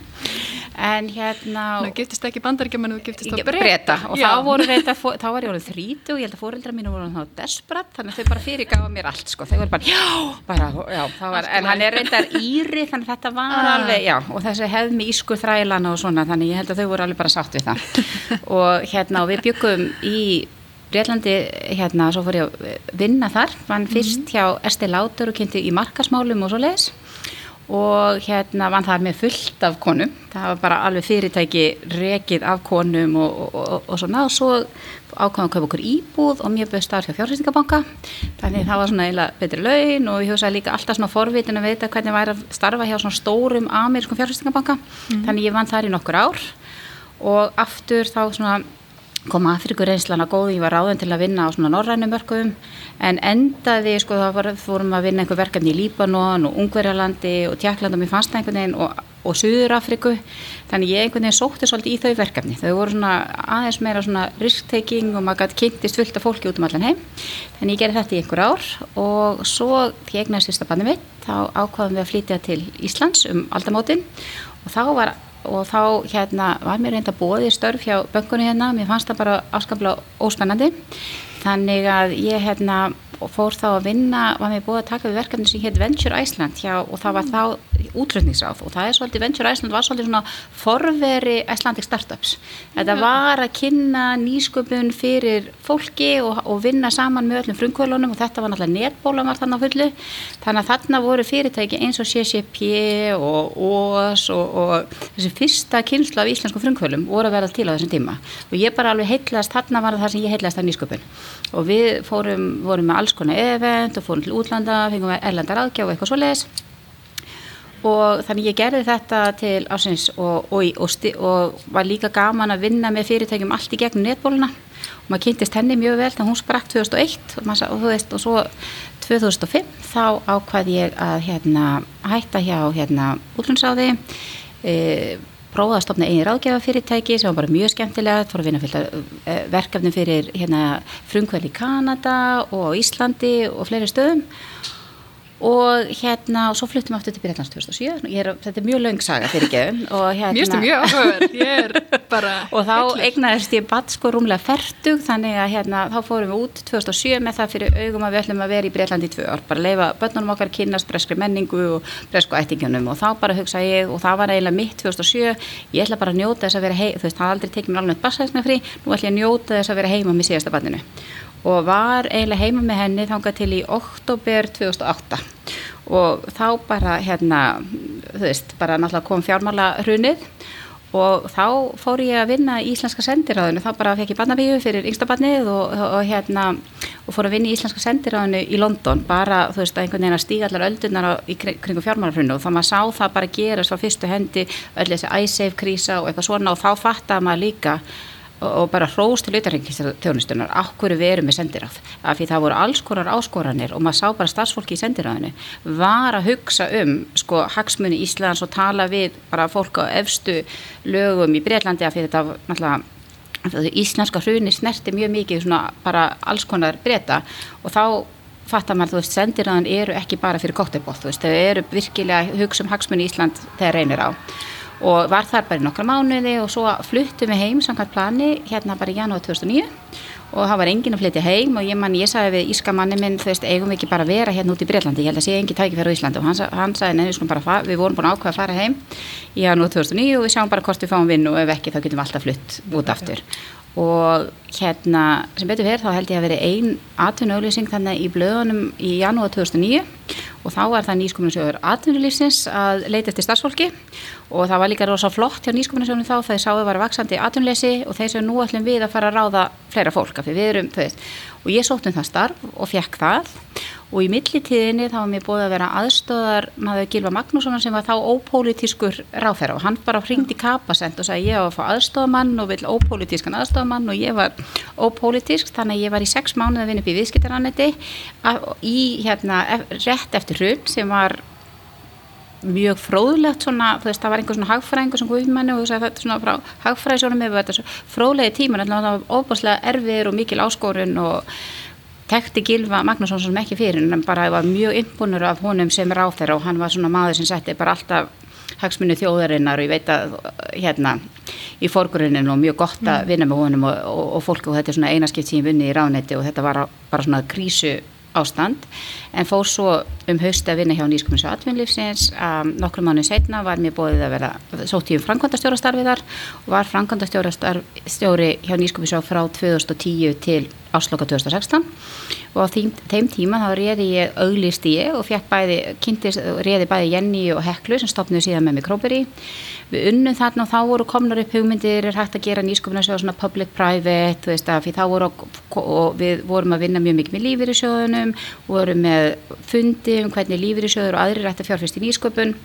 En 0.82 1.10
hérna 1.12 1.64
Ná, 1.84 1.90
giftist 1.96 2.24
ekki 2.26 2.42
bandaríkjaman 2.44 2.96
og 2.96 3.02
giftist 3.06 3.34
á 3.36 3.44
breyta 3.46 3.98
og 4.08 4.20
Já. 4.20 4.30
þá 4.32 4.44
voru 4.48 4.68
þetta, 4.70 4.96
þá 4.96 5.26
var 5.36 5.46
ég 5.46 5.52
orðið 5.52 5.66
þrítu 5.68 6.14
og 6.16 6.22
ég 6.22 6.26
held 6.30 6.38
að 6.38 6.42
fóreldra 6.42 6.74
mínu 6.76 6.94
voru 6.94 7.10
þá 7.12 7.34
desperat 7.42 7.90
þannig 7.98 8.16
að 8.16 8.22
þau 8.22 8.32
bara 8.32 8.44
fyrirgafa 8.46 8.88
mér 8.96 9.10
allt 9.12 9.34
sko, 9.34 9.48
þau 9.50 9.58
voru 9.60 9.74
bara, 9.74 9.90
já, 9.92 10.06
bara, 10.48 10.70
já 10.96 11.02
var, 11.20 11.50
en 11.60 11.70
hann 11.70 11.84
er 11.86 11.98
reyndar 12.00 12.30
íri 12.40 12.88
þannig 12.88 13.12
að 13.12 13.12
þetta 13.12 13.34
var 13.36 13.58
ah. 13.60 13.74
alveg, 13.76 14.08
já, 14.08 14.16
og 14.32 14.48
þessi 14.48 14.72
hefð 14.72 14.96
með 14.96 15.12
ísku 15.14 15.40
þrælana 15.44 15.92
og 15.92 16.02
svona, 16.02 16.26
þannig 16.32 16.54
ég 16.54 16.64
held 16.64 16.74
að 16.74 16.82
þau 16.82 16.90
voru 16.96 17.08
alveg 17.08 17.22
bara 17.22 17.36
sátt 17.36 17.60
við 17.60 17.68
það. 17.68 17.86
Og 18.62 18.90
hérna 18.94 19.26
og 19.26 19.30
við 19.32 19.46
byggum 19.50 19.88
í 20.08 20.24
Breitlandi 20.92 21.36
hérna, 21.78 22.10
svo 22.12 22.24
fór 22.26 22.38
ég 22.42 22.50
að 22.50 22.96
vinna 23.00 23.32
þar, 23.32 23.54
vann 23.70 23.88
fyrst 23.90 24.32
hjá 24.34 24.58
Esti 24.68 24.90
Látur 24.92 25.32
og 25.32 25.38
kynnti 25.38 25.64
í 25.64 25.72
markasmálum 25.76 26.44
og 26.44 26.52
svo 26.52 26.60
leiðis 26.62 26.92
og 27.72 28.20
hérna 28.26 28.68
vann 28.72 28.84
það 28.84 29.04
með 29.06 29.20
fullt 29.22 29.62
af 29.64 29.78
konum, 29.80 30.10
það 30.34 30.48
var 30.50 30.58
bara 30.60 30.80
alveg 30.88 31.06
fyrirtæki 31.08 31.64
rekið 31.94 32.44
af 32.44 32.64
konum 32.68 33.16
og, 33.16 33.38
og, 33.46 33.56
og, 33.62 33.86
og 33.88 34.02
svona. 34.02 34.26
Og 34.28 34.34
svo 34.36 34.50
ákvæmum 35.12 35.48
að 35.48 35.54
kaupa 35.54 35.68
okkur 35.68 35.84
íbúð 35.84 36.44
og 36.44 36.52
mjög 36.52 36.72
bauð 36.72 36.84
starf 36.86 37.08
hjá 37.08 37.16
fjárfæstingabanka 37.18 37.82
þannig 38.40 38.68
það 38.68 38.82
var 38.82 38.92
svona 38.92 39.08
eiginlega 39.08 39.40
betri 39.42 39.64
laun 39.66 40.12
og 40.12 40.22
ég 40.24 40.32
hugsaði 40.32 40.56
líka 40.58 40.76
alltaf 40.76 40.98
svona 40.98 41.12
forvitin 41.12 41.60
að 41.60 41.68
veita 41.68 41.90
hvernig 41.92 42.16
væri 42.16 42.36
að 42.36 42.44
starfa 42.56 42.88
hjá 42.88 42.96
svona 42.96 43.18
stórum 43.18 43.68
amerískum 43.68 44.20
fjárfæstingabanka 44.20 44.78
mm. 44.78 45.26
þannig 45.28 45.48
ég 45.48 45.56
vann 45.56 45.72
þar 45.72 45.88
í 45.88 45.92
nokkur 45.92 46.20
ár. 46.20 46.46
Og 47.22 47.60
aftur 47.60 48.08
þá 48.10 48.22
svona 48.34 48.54
kom 49.30 49.46
Afrikur 49.52 49.86
reynslan 49.86 50.24
að 50.24 50.32
góði, 50.32 50.56
ég 50.56 50.64
var 50.64 50.74
ráðin 50.74 51.00
til 51.02 51.12
að 51.14 51.22
vinna 51.22 51.46
á 51.46 51.54
svona 51.54 51.70
norrænum 51.70 52.10
mörgum 52.10 52.56
en 53.06 53.20
endaði, 53.22 53.94
sko 54.02 54.18
þá 54.18 54.28
var, 54.34 54.50
fórum 54.58 54.96
að 54.98 55.08
vinna 55.10 55.22
einhver 55.22 55.38
verkefni 55.38 55.74
í 55.74 55.78
Líbanon 55.78 56.48
og 56.50 56.58
Ungverjalandi 56.64 57.36
og 57.52 57.60
Tjekland 57.62 57.94
og 57.94 58.02
mér 58.02 58.10
fannst 58.10 58.34
það 58.34 58.42
einhvern 58.42 58.60
veginn 58.62 58.76
og, 58.82 59.04
og 59.22 59.38
Suður 59.38 59.76
Afriku, 59.78 60.16
þannig 60.72 60.94
ég 60.96 61.06
einhvern 61.06 61.28
veginn 61.28 61.38
sótti 61.38 61.70
svolítið 61.70 61.94
í 61.94 62.02
þau 62.02 62.18
verkefni, 62.18 62.58
þau 62.58 62.70
voru 62.80 62.96
svona 62.96 63.14
aðeins 63.60 63.82
meira 63.86 64.06
svona 64.06 64.28
risk-taking 64.42 65.14
og 65.14 65.26
maður 65.28 65.44
gæti 65.46 65.60
kynntist 65.62 66.02
fullt 66.02 66.18
af 66.18 66.26
fólki 66.26 66.50
út 66.50 66.62
um 66.62 66.66
allan 66.66 66.88
heim. 66.90 67.02
Þannig 67.60 67.78
ég 67.78 67.84
gerði 67.84 68.02
þetta 68.02 68.16
í 68.18 68.22
einhver 68.24 68.46
ár 68.48 68.70
og 69.06 69.44
svo 69.46 69.84
því 70.10 70.24
eignast 70.24 70.50
fyrsta 70.50 70.70
bannu 70.70 70.90
mitt, 70.90 71.10
þá 71.28 71.36
ákvaðum 71.54 72.00
við 72.00 72.06
að 72.08 72.14
flytja 72.16 72.42
til 72.50 72.64
Íslands 72.82 73.28
um 73.30 73.46
aldamótin. 73.54 74.02
Og 74.66 74.74
þá 74.74 74.82
var 74.98 75.14
og 75.50 75.66
þá 75.70 76.08
hérna 76.12 76.54
var 76.64 76.82
mér 76.82 76.98
reynda 76.98 77.14
bóði 77.18 77.52
störf 77.54 77.86
hjá 77.88 78.02
böngunni 78.14 78.50
hérna, 78.50 78.72
mér 78.76 78.90
fannst 78.90 79.10
það 79.10 79.22
bara 79.24 79.36
afskaplega 79.52 79.98
óspennandi 80.22 80.72
þannig 81.42 81.88
að 81.90 82.18
ég 82.22 82.44
hérna 82.46 82.82
fór 83.30 83.54
þá 83.54 83.68
að 83.76 83.88
vinna, 83.90 84.22
var 84.40 84.52
mér 84.54 84.64
búið 84.66 84.80
að 84.82 84.88
taka 84.92 85.10
við 85.10 85.20
verkefni 85.20 85.50
sem 85.50 85.62
hétt 85.62 85.78
Venture 85.80 86.22
Iceland 86.22 86.58
hjá, 86.58 86.80
og 86.82 86.98
það 87.02 87.18
var 87.18 87.28
þá 87.28 87.42
útröndningsráð 87.92 88.62
og 88.66 88.74
það 88.74 88.88
er 88.88 88.98
svolítið, 88.98 89.24
Venture 89.26 89.52
Iceland 89.52 89.76
var 89.76 89.86
svolítið 89.86 90.08
svona 90.08 90.22
forveri 90.62 91.36
Icelandic 91.44 91.86
Startups. 91.86 92.36
Þetta 92.76 92.96
var 93.02 93.42
að 93.44 93.54
kynna 93.58 94.06
nýsköpun 94.22 94.92
fyrir 94.96 95.50
fólki 95.66 96.12
og, 96.24 96.42
og 96.46 96.62
vinna 96.64 96.92
saman 96.94 97.28
með 97.30 97.44
öllum 97.44 97.60
frumkvölunum 97.60 98.16
og 98.16 98.22
þetta 98.22 98.44
var 98.44 98.54
náttúrulega 98.54 98.78
netbóla 98.78 99.26
var 99.28 99.42
á 99.42 99.58
fullu. 99.66 99.90
Þannig 100.46 100.64
að 100.64 100.72
þarna 100.72 101.04
voru 101.04 101.28
fyrirtæki 101.28 101.82
eins 101.82 102.02
og 102.02 102.10
CCP 102.10 102.72
og 103.18 103.58
OS 103.58 104.28
og, 104.34 104.58
og 104.64 104.98
þessi 105.18 105.34
fyrsta 105.38 105.84
kynslu 105.86 106.24
af 106.24 106.32
íslensku 106.32 106.64
frumkvölum 106.64 107.06
voru 107.12 107.30
að 107.30 107.38
vera 107.38 107.52
til 107.52 107.68
á 107.70 107.76
þessum 107.76 107.94
tíma. 107.94 108.18
Og 108.50 108.58
ég 108.60 108.76
bara 108.78 108.96
alveg 108.96 109.10
heitlast, 109.12 109.54
þarna 109.54 109.84
var 109.84 110.00
það 110.00 110.16
sem 110.16 110.26
ég 110.26 110.36
heitlast 110.38 110.62
af 110.62 110.68
nýsköpun 110.68 111.04
og 111.52 111.68
við 111.68 112.02
fórum, 112.08 112.50
vorum 112.66 112.92
með 112.92 113.02
alls 113.02 113.16
konar 113.18 113.40
event 113.40 113.98
og 114.00 114.06
fórum 114.06 114.26
til 114.26 114.36
útlanda, 114.40 114.84
fengum 114.94 115.14
við 115.14 115.24
erlendar 115.30 115.66
aðgjá 115.66 115.86
og 115.86 115.94
eitthvað 115.94 116.14
svo 116.14 116.20
leiðis 116.22 116.46
og 117.88 118.22
þannig 118.28 118.52
ég 118.52 118.58
gerði 118.58 118.84
þetta 118.86 119.22
til 119.40 119.62
ásins 119.74 120.10
og, 120.14 120.52
og, 120.54 120.68
og, 120.78 121.08
og 121.18 121.64
var 121.74 121.88
líka 121.88 122.12
gaman 122.14 122.54
að 122.54 122.68
vinna 122.68 122.92
með 122.94 123.10
fyrirtækjum 123.10 123.54
allt 123.56 123.74
í 123.74 123.80
gegnum 123.82 124.06
netbóluna. 124.06 124.52
Og 124.52 125.10
maður 125.10 125.24
kynntist 125.26 125.58
henni 125.58 125.78
mjög 125.80 125.98
vel 126.00 126.12
þannig 126.14 126.24
að 126.24 126.30
hún 126.30 126.40
sprakk 126.40 126.70
2001 126.74 127.36
og, 127.42 127.82
þú 127.82 127.90
veist 127.90 128.14
og 128.14 128.24
svo 128.24 128.46
2005 129.08 129.74
þá 129.92 130.06
ákvaði 130.30 130.78
ég 130.78 130.96
að 131.02 131.26
hérna, 131.26 131.66
hætta 132.06 132.42
hjá 132.46 132.60
hérna, 132.76 133.16
útlunsáði 133.42 133.92
e, 134.64 134.76
prófaði 135.52 135.78
að 135.78 135.86
stopna 135.86 136.10
eini 136.10 136.26
ráðgjafafyrirtæki 136.28 137.18
sem 137.20 137.30
var 137.30 137.42
bara 137.42 137.54
mjög 137.54 137.74
skemmtilega, 137.74 138.28
fór 138.30 138.44
að 138.44 138.50
vinna 138.50 138.62
fyrir 138.64 139.02
eh, 139.26 139.42
verkefni 139.52 139.92
fyrir 139.96 140.30
hérna, 140.36 140.62
frumkvæli 141.12 141.52
í 141.52 141.56
Kanada 141.56 142.18
og 142.56 142.78
Íslandi 142.80 143.36
og 143.50 143.68
fleiri 143.70 143.90
stöðum 143.92 144.24
og 145.42 145.92
hérna 146.02 146.50
og 146.52 146.60
svo 146.60 146.70
fluttum 146.70 146.96
við 146.96 147.00
aftur 147.02 147.16
til 147.18 147.24
Breitlands 147.26 147.54
2007 147.54 148.10
er, 148.12 148.34
þetta 148.44 148.62
er 148.62 148.68
mjög 148.68 148.84
laung 148.86 149.02
saga 149.06 149.30
fyrir 149.32 149.52
gefun 149.52 149.84
hérna, 149.90 150.34
mjög 150.38 150.50
stu 150.52 150.62
mjög 150.62 151.78
bara 152.12 152.36
og 152.56 152.68
þá 152.68 152.78
eignaðist 153.08 153.56
ég 153.56 153.68
batt 153.70 153.94
sko 153.94 154.14
rúmlega 154.14 154.42
færtug 154.42 155.02
þannig 155.06 155.38
að 155.42 155.52
hérna 155.56 155.86
þá 155.92 156.00
fórum 156.06 156.32
við 156.32 156.46
út 156.46 156.62
2007 156.70 157.22
með 157.24 157.38
það 157.40 157.54
fyrir 157.56 157.78
augum 157.78 158.06
að 158.06 158.14
við 158.14 158.22
ætlum 158.22 158.44
að 158.44 158.54
vera 158.56 158.70
í 158.70 158.74
Breitlandi 158.76 159.10
í 159.10 159.14
tvö 159.16 159.28
ár. 159.28 159.44
Bara 159.48 159.66
leifa 159.66 159.88
börnunum 160.02 160.34
okkar 160.36 160.52
kynast 160.54 160.90
breskri 160.90 161.18
menningu 161.20 161.62
og 161.78 161.90
bresku 162.14 162.38
ættingunum 162.40 162.92
og 162.92 163.00
þá 163.00 163.08
bara 163.22 163.38
hugsa 163.38 163.64
ég 163.64 163.92
og 163.92 164.02
það 164.04 164.22
var 164.22 164.36
eiginlega 164.36 164.58
mitt 164.58 164.78
2007 164.82 165.24
ég 165.76 165.84
ætla 165.86 166.00
bara 166.02 166.14
að 166.14 166.22
njóta 166.22 166.46
þess 166.46 166.60
að 166.60 166.68
vera 166.68 166.80
heim 166.82 167.00
þú 167.00 167.08
veist 167.08 167.22
það 167.22 167.36
aldrei 167.36 167.54
tekið 167.58 167.74
mér 167.74 167.84
alveg 167.84 168.04
bassæðisna 168.06 168.46
frí. 168.46 168.62
Nú 168.86 168.96
ætla 168.96 169.10
ég 169.10 169.14
að 169.14 169.20
njóta 169.20 169.58
þess 169.58 169.74
að 169.74 169.82
vera 169.82 169.94
heima 169.96 170.16
með 170.16 170.32
síðasta 170.32 170.54
banninu 170.54 170.84
og 171.44 171.66
var 171.66 172.10
eiginlega 172.12 172.44
heima 172.44 172.64
með 172.66 172.82
henni 172.84 173.10
þangað 173.10 173.38
til 173.42 173.52
í 173.58 173.62
oktober 173.68 174.50
2008 174.60 175.22
og 175.92 176.26
þá 176.32 176.48
bara 176.68 176.98
hérna, 177.04 177.42
þú 178.14 178.24
veist, 178.24 178.58
bara 178.60 178.78
náttúrulega 178.80 179.08
kom 179.08 179.24
fjármála 179.26 179.74
hrunið 179.82 180.22
og 180.92 181.28
þá 181.32 181.46
fór 181.80 182.02
ég 182.04 182.20
að 182.20 182.34
vinna 182.34 182.58
í 182.60 182.74
Íslenska 182.74 183.04
sendiráðinu, 183.06 183.62
þá 183.64 183.72
bara 183.80 183.94
fekk 183.96 184.12
ég 184.12 184.20
barnabíu 184.20 184.58
fyrir 184.64 184.88
yngstabarnið 184.90 185.48
og, 185.48 185.72
og, 185.72 185.84
og 185.98 186.08
hérna 186.08 186.50
og 187.08 187.16
fór 187.16 187.30
að 187.30 187.38
vinna 187.38 187.48
í 187.48 187.56
Íslenska 187.56 187.80
sendiráðinu 187.84 188.42
í 188.44 188.60
London 188.60 189.04
bara, 189.08 189.46
þú 189.56 189.64
veist, 189.64 189.78
að 189.78 189.86
einhvern 189.86 190.06
veginn 190.06 190.18
að 190.18 190.24
stíga 190.26 190.50
allar 190.50 190.68
öldunar 190.68 191.08
á, 191.08 191.14
í 191.32 191.38
kringu 191.40 191.84
fjármálarhrunu 191.86 192.36
og 192.36 192.44
þá 192.44 192.50
maður 192.52 192.70
sá 192.70 192.80
það 193.00 193.16
bara 193.18 193.32
gerast 193.40 193.76
á 193.76 193.82
fyrstu 193.82 194.12
hendi 194.12 194.46
öll 194.76 194.90
þessi 194.92 195.14
iSafe 195.24 195.60
krísa 195.64 196.02
og 196.02 196.12
eitthvað 196.12 196.28
svona 196.28 196.56
og 196.56 196.60
þá 196.60 196.70
fattaði 196.84 197.28
maður 197.28 197.44
líka 197.46 197.78
og 198.42 198.70
bara 198.74 198.88
hrós 198.90 199.22
til 199.26 199.36
auðarhengisþjónustunar 199.38 200.54
áhverju 200.62 200.98
við 201.00 201.14
erum 201.16 201.28
með 201.30 201.38
sendiráð? 201.38 201.76
Af 202.02 202.18
því 202.20 202.30
það 202.32 202.46
voru 202.46 202.60
alls 202.64 202.82
konar 202.86 203.12
áskoranir 203.14 203.76
og 203.76 203.84
maður 203.86 204.00
sá 204.00 204.08
bara 204.18 204.32
starfsfólki 204.32 204.78
í 204.78 204.82
sendiráðinu 204.82 205.34
var 205.82 206.18
að 206.18 206.32
hugsa 206.32 206.70
um 206.82 206.96
sko 207.20 207.44
hagsmunni 207.56 208.02
Íslands 208.06 208.42
og 208.42 208.50
tala 208.54 208.88
við 208.92 209.20
bara 209.30 209.50
fólk 209.52 209.84
á 209.86 209.94
efstu 210.02 210.42
lögum 210.90 211.38
í 211.38 211.44
Breitlandi 211.46 211.86
af 211.86 211.94
því 211.94 212.08
þetta 212.08 212.26
náttúrulega 212.48 212.82
íslenska 213.74 214.22
hruni 214.22 214.52
snerti 214.54 214.94
mjög 214.94 215.14
mikið 215.16 215.46
svona 215.46 215.72
bara 215.84 216.16
alls 216.22 216.46
konar 216.46 216.78
breyta 216.84 217.22
og 217.64 217.72
þá 217.74 217.84
fattar 218.52 218.76
maður, 218.76 218.92
þú 218.92 219.00
veist, 219.00 219.16
sendiráðan 219.16 219.70
eru 219.70 219.94
ekki 219.96 220.18
bara 220.20 220.40
fyrir 220.42 220.58
kóttabótt, 220.58 221.04
þú 221.04 221.12
veist, 221.12 221.24
þau 221.24 221.32
eru 221.32 221.64
virkilega 221.72 222.36
hugsa 222.42 222.66
um 222.66 222.72
hagsmunni 222.72 223.08
Ísland 223.08 223.38
þegar 223.60 223.78
reynir 223.78 224.02
á 224.02 224.10
og 224.82 225.12
var 225.12 225.28
þar 225.30 225.48
bara 225.50 225.66
nokkra 225.66 225.86
mánuði 225.88 226.38
og 226.42 226.50
svo 226.52 226.66
fluttum 226.88 227.32
við 227.32 227.44
heim 227.44 227.62
samkvæmt 227.62 227.94
plani 227.94 228.32
hérna 228.50 228.78
bara 228.80 228.94
í 228.94 228.98
janúar 228.98 229.22
2009 229.24 229.68
og 230.32 230.48
það 230.48 230.60
var 230.62 230.70
enginn 230.72 230.96
að 230.96 231.02
flytja 231.02 231.24
heim 231.26 231.58
og 231.60 231.68
ég 231.68 231.78
mann, 231.80 231.96
ég 232.00 232.10
sagði 232.10 232.38
við 232.38 232.52
íska 232.54 232.74
manni 232.76 232.98
minn, 233.00 233.18
þú 233.20 233.32
veist, 233.32 233.46
eigum 233.48 233.72
við 233.72 233.80
ekki 233.80 233.90
bara 233.92 234.06
að 234.06 234.14
vera 234.14 234.36
hérna 234.36 234.56
út 234.56 234.64
í 234.64 234.68
Breitlandi, 234.70 235.04
ég 235.04 235.12
held 235.12 235.20
að 235.20 235.26
sé 235.28 235.36
enginn 235.36 235.58
tækifæri 235.60 235.92
á 235.92 235.96
Íslandi. 235.98 236.22
Og 236.22 236.28
hann, 236.28 236.54
hann 236.56 236.76
sagði, 236.80 236.98
neður, 237.00 237.20
við, 237.20 237.32
bara, 237.34 237.58
við 237.68 237.82
vorum 237.82 237.98
búin 237.98 238.08
að 238.08 238.16
ákveða 238.16 238.32
að 238.32 238.40
fara 238.40 238.56
heim 238.56 238.78
í 239.36 239.44
janúar 239.44 239.74
2009 239.76 240.20
og 240.20 240.24
við 240.26 240.36
sjáum 240.36 240.54
bara 240.54 240.64
hvort 240.68 240.86
við 240.86 240.94
fáum 240.94 241.12
vinn 241.12 241.28
og 241.28 241.40
ef 241.42 241.52
ekki 241.58 241.74
þá 241.74 241.82
getum 241.82 242.00
við 242.00 242.04
alltaf 242.06 242.28
flytt 242.28 242.62
út 242.80 242.94
aftur. 242.96 243.24
Og 243.82 244.32
hérna 244.58 245.04
sem 245.40 245.52
betur 245.52 245.68
verð 245.68 245.86
þá 245.86 245.94
held 245.96 246.10
ég 246.12 246.20
að 246.20 246.26
veri 246.28 246.40
ein 246.44 246.74
atvinnuauðlýsing 247.00 247.70
þannig 247.72 248.04
í 248.04 248.10
blöðunum 248.12 248.66
í 248.80 248.98
janúar 249.00 249.32
2009 249.36 249.84
og 250.42 250.54
þá 250.54 250.62
var 250.74 250.86
það 250.88 251.00
nýskomunarsjóður 251.02 251.60
atvinnulífsins 251.72 252.40
að 252.50 252.86
leita 252.92 253.12
eftir 253.12 253.28
starfsfólki. 253.28 253.68
Og 254.32 254.48
það 254.50 254.62
var 254.64 254.72
líka 254.72 254.88
rosa 254.90 255.12
flott 255.14 255.46
hjá 255.46 255.54
nýskomunarsjóðunum 255.56 256.08
þá 256.08 256.28
þegar 256.30 256.44
sáðu 256.46 256.64
var 256.70 256.82
vaksandi 256.82 257.20
atvinnuleysi 257.22 257.74
og 257.86 257.98
þeir 257.98 258.14
sem 258.16 258.26
nú 258.26 258.40
ætlum 258.44 258.66
við 258.66 258.86
að 258.86 258.94
fara 258.96 259.12
að 259.12 259.20
ráða 259.20 259.46
fleira 259.74 259.94
fólk 259.94 260.22
af 260.22 260.28
því 260.28 260.38
við 260.38 260.50
erum, 260.54 260.72
þú 260.72 260.84
veist, 260.84 261.06
og 261.44 261.52
ég 261.54 261.68
sótt 261.68 261.90
um 261.90 261.96
það 261.98 262.10
starf 262.10 262.48
og 262.54 262.72
fekk 262.72 263.00
það 263.02 263.36
og 263.92 264.06
í 264.06 264.10
millitíðinni 264.12 264.88
þá 264.92 264.98
var 265.02 265.10
mér 265.12 265.26
búið 265.26 265.44
að 265.46 265.54
vera 265.56 265.70
aðstóðar 265.82 266.48
maður 266.64 266.90
Gilva 266.94 267.12
Magnússon 267.16 267.58
sem 267.64 267.76
var 267.76 267.88
þá 267.88 267.94
ópolítiskur 268.00 269.02
ráþæra 269.12 269.58
og 269.58 269.66
hann 269.66 269.80
bara 269.86 270.04
hringdi 270.06 270.38
kapasend 270.40 271.00
og 271.02 271.08
sagði 271.08 271.34
ég 271.34 271.42
var 271.42 271.52
að 271.52 271.58
fá 271.58 271.64
aðstóðamann 271.76 272.32
og 272.40 272.52
vil 272.54 272.62
ópolítiskan 272.72 273.36
aðstóðamann 273.42 273.92
og 273.92 274.00
ég 274.00 274.16
var 274.16 274.38
ópolítisk 274.80 275.52
þannig 275.56 275.82
að 275.82 275.84
ég 275.86 275.96
var 275.96 276.06
í 276.06 276.12
sex 276.14 276.38
mánuð 276.40 276.64
að 276.64 276.72
vinna 276.72 276.86
upp 276.86 276.92
í 276.92 276.98
viðskiptarannetti 277.02 277.70
í 278.64 278.80
hérna 279.04 279.44
rétt 279.76 280.18
eftir 280.22 280.40
hrun 280.40 280.72
sem 280.72 280.96
var 280.96 281.20
mjög 282.42 282.80
fróðlegt 282.82 283.46
svona, 283.46 283.76
veist, 283.84 284.02
það 284.02 284.14
var 284.14 284.22
einhver 284.22 284.38
svona 284.38 284.50
hagfræðingur 284.50 285.02
sem 285.02 285.10
guðmennu 285.10 285.56
og 285.56 285.62
þú 285.62 285.68
sagði 285.70 285.88
þetta 285.88 286.04
svona 286.06 286.22
frá 286.24 286.54
hagfræðisjónum 286.64 287.22
með 287.22 287.36
þetta 287.38 287.66
fróðlegi 287.94 288.34
tíman, 288.40 288.64
það 288.66 288.88
var 288.88 289.04
óbúslega 289.12 289.62
erfiður 289.72 290.10
og 290.10 290.18
mikil 290.18 290.42
áskorun 290.42 290.98
og 291.04 291.36
tekti 292.12 292.44
Gilva 292.44 292.82
Magnússon 292.84 293.22
sem 293.24 293.38
ekki 293.40 293.56
fyrir 293.60 293.86
en 293.86 294.04
bara 294.04 294.28
var 294.34 294.48
mjög 294.48 294.76
innbúnur 294.82 295.24
af 295.30 295.40
honum 295.46 295.72
sem 295.72 295.92
ráð 295.92 296.18
þeirra 296.20 296.36
og 296.36 296.44
hann 296.48 296.60
var 296.60 296.74
svona 296.74 296.92
maður 296.92 297.22
sem 297.22 297.30
setti 297.30 297.56
bara 297.56 297.76
alltaf 297.78 298.10
hagsmunni 298.62 298.98
þjóðarinnar 299.00 299.62
og 299.62 299.66
ég 299.66 299.72
veit 299.72 299.90
að 299.90 300.18
hérna 300.52 300.98
í 301.64 301.70
fórgrunin 301.72 302.30
og 302.30 302.42
mjög 302.42 302.58
gott 302.60 302.84
að 302.84 303.06
mm. 303.06 303.08
vinna 303.10 303.30
með 303.30 303.42
honum 303.46 303.66
og, 303.70 303.80
og, 303.94 304.04
og 304.18 304.26
fólku 304.26 304.52
og 304.52 304.60
þetta 304.60 304.74
er 304.74 304.78
svona 304.80 304.92
einaskipt 304.92 305.30
sem 305.30 305.40
ég 305.40 305.48
vunni 305.48 305.70
í 305.70 305.76
ráðnetti 305.78 306.18
og 306.18 306.26
þetta 306.28 306.46
var 306.46 306.62
bara 306.92 307.08
svona 307.08 307.24
krísu 307.32 307.78
ástand 308.18 308.68
en 309.14 309.28
fór 309.28 309.48
svo 309.48 309.74
um 310.12 310.22
hausti 310.22 310.52
að 310.52 310.62
vinna 310.62 310.78
hjá 310.78 310.86
nýskumis 310.90 311.26
og 311.26 311.36
atvinnlífsins 311.36 312.10
um, 312.16 312.54
nokkru 312.62 312.84
mánu 312.86 313.04
setna 313.06 313.44
var 313.46 313.62
mér 313.62 313.76
bóðið 313.78 314.06
að 314.08 314.16
vera 314.16 314.32
sótt 314.70 314.92
í 314.92 314.98
um 315.00 315.06
framkvæmdastjórastarfiðar 315.06 316.04
og 316.46 316.50
var 316.56 316.70
framkvæmdastjóri 316.72 318.32
hjá 318.48 318.58
nýskumis 318.60 318.96
og 318.98 319.06
frá 319.08 319.24
2010 319.28 320.20
til 320.24 320.44
ásloka 320.72 321.06
2016 321.06 321.66
og 322.32 322.48
á 322.48 322.48
þeim, 322.48 322.70
þeim 322.88 323.08
tíma 323.12 323.40
þá 323.42 323.50
reyði 323.60 323.88
ég 323.92 324.20
auglist 324.24 324.66
ég 324.70 324.96
og 324.96 325.04
fekk 325.08 325.28
bæði, 325.32 325.58
kynntist, 325.84 326.22
reyði 326.46 326.68
bæði 326.70 326.92
Jenny 326.94 327.24
og 327.36 327.42
Heklu 327.44 327.80
sem 327.82 327.92
stopnuði 327.92 328.30
síðan 328.30 328.48
með 328.48 328.62
Mikroberi. 328.62 329.02
Við 329.72 329.90
unnum 329.92 330.16
þarna 330.16 330.46
og 330.46 330.52
þá 330.52 330.58
voru 330.70 330.86
komnar 330.88 331.20
upp 331.22 331.36
hugmyndir, 331.36 331.88
er 331.88 331.98
hægt 331.98 332.16
að 332.16 332.26
gera 332.28 332.44
nýsköpunarsjóð 332.48 333.04
svona 333.04 333.16
public-private, 333.20 334.24
þú 334.24 334.32
veist 334.32 334.52
að 334.52 334.70
þá 334.76 334.82
voru 334.92 335.12
og 335.60 336.00
við 336.00 336.24
vorum 336.28 336.56
að 336.56 336.66
vinna 336.66 336.84
mjög 336.84 336.98
mikið 337.02 337.18
með 337.18 337.26
lífyrir 337.28 337.60
sjóðunum, 337.60 338.16
vorum 338.48 338.84
með 338.88 339.01
fundi 339.52 340.00
um 340.06 340.12
hvernig 340.14 340.42
lífyrir 340.42 340.72
sjóður 340.72 340.98
og 340.98 341.06
aðrir 341.06 341.30
ætti 341.32 341.46
að 341.46 341.52
fjárfæst 341.52 341.80
í 341.80 341.86
nýsköpun. 341.86 342.36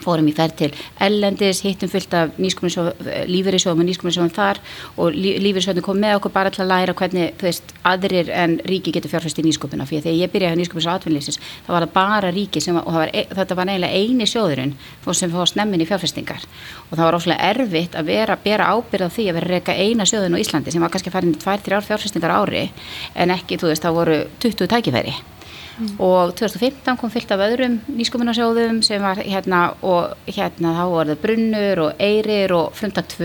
Fórum 0.00 0.26
í 0.26 0.32
færð 0.32 0.54
til 0.56 0.68
ellendis, 1.04 1.60
hittum 1.66 1.90
fullt 1.92 2.14
af 2.16 2.30
lífeyrisjóðum 2.40 3.82
og 3.82 3.86
nýskuminsjóðum 3.86 4.32
þar 4.32 4.58
og 4.96 5.12
lífeyrisjóðum 5.14 5.84
kom 5.84 6.00
með 6.00 6.16
okkur 6.16 6.32
bara 6.32 6.50
til 6.50 6.62
að 6.64 6.70
læra 6.70 6.94
hvernig 6.96 7.36
veist, 7.42 7.74
aðrir 7.86 8.30
en 8.32 8.56
ríki 8.66 8.94
getur 8.94 9.12
fjárfæst 9.12 9.38
í 9.42 9.44
nýskupina 9.44 9.84
fyrir 9.86 10.06
þegar 10.06 10.18
ég 10.22 10.32
byrjaði 10.32 10.64
á 10.88 10.96
atvinnlýsins 10.96 11.38
þá 11.66 11.70
var 11.74 11.84
það 11.84 11.92
bara 11.98 12.32
ríki 12.32 12.62
sem, 12.64 12.78
og 12.80 12.88
var, 12.96 13.12
e, 13.12 13.26
þetta 13.30 13.58
var 13.58 13.68
eiginlega 13.68 14.00
eini 14.00 14.26
sjóðurinn 14.32 14.74
sem 15.12 15.30
fór 15.30 15.52
snemmin 15.52 15.84
í 15.84 15.88
fjárfæstingar 15.90 16.42
og 16.88 16.96
það 16.96 17.04
var 17.04 17.18
óslulega 17.18 17.52
erfitt 17.52 17.94
að 17.94 18.08
vera 18.08 18.38
að 18.38 18.44
bera 18.48 18.72
ábyrð 18.72 19.06
á 19.06 19.10
því 19.12 19.28
að 19.28 19.36
vera 19.38 19.52
reyka 19.52 19.76
eina 19.76 20.08
sjóðun 20.08 20.40
á 20.40 20.42
Íslandi 20.42 20.72
sem 20.72 20.82
var 20.82 20.90
kannski 20.90 21.12
farin 21.12 21.36
2-3 21.36 21.76
ár 21.76 21.86
fjárfæstingar 21.86 22.32
ári 22.40 22.64
en 23.14 23.36
ekki, 23.36 23.60
þú 23.60 23.70
veist, 23.70 23.84
þá 25.78 26.02
voru 26.02 26.32
20 26.32 26.52
tækifæri 26.52 26.92
mm. 26.92 26.92
og 26.92 26.92
2015 26.92 26.96
kom 26.96 27.10
fyllt 27.10 27.32
af 27.32 27.40
öðrum 27.40 27.78
nýskumunasjóðum 27.88 28.82
sem 28.82 29.02
var 29.02 29.16
hérna 29.16 29.74
og 29.82 30.14
hérna 30.26 30.74
þá 30.76 30.84
var 30.92 31.10
það 31.10 31.20
Brunnur 31.22 31.82
og 31.86 31.92
Eirir 31.98 32.52
og 32.52 32.74
Frumdag 32.74 33.08
2 33.08 33.24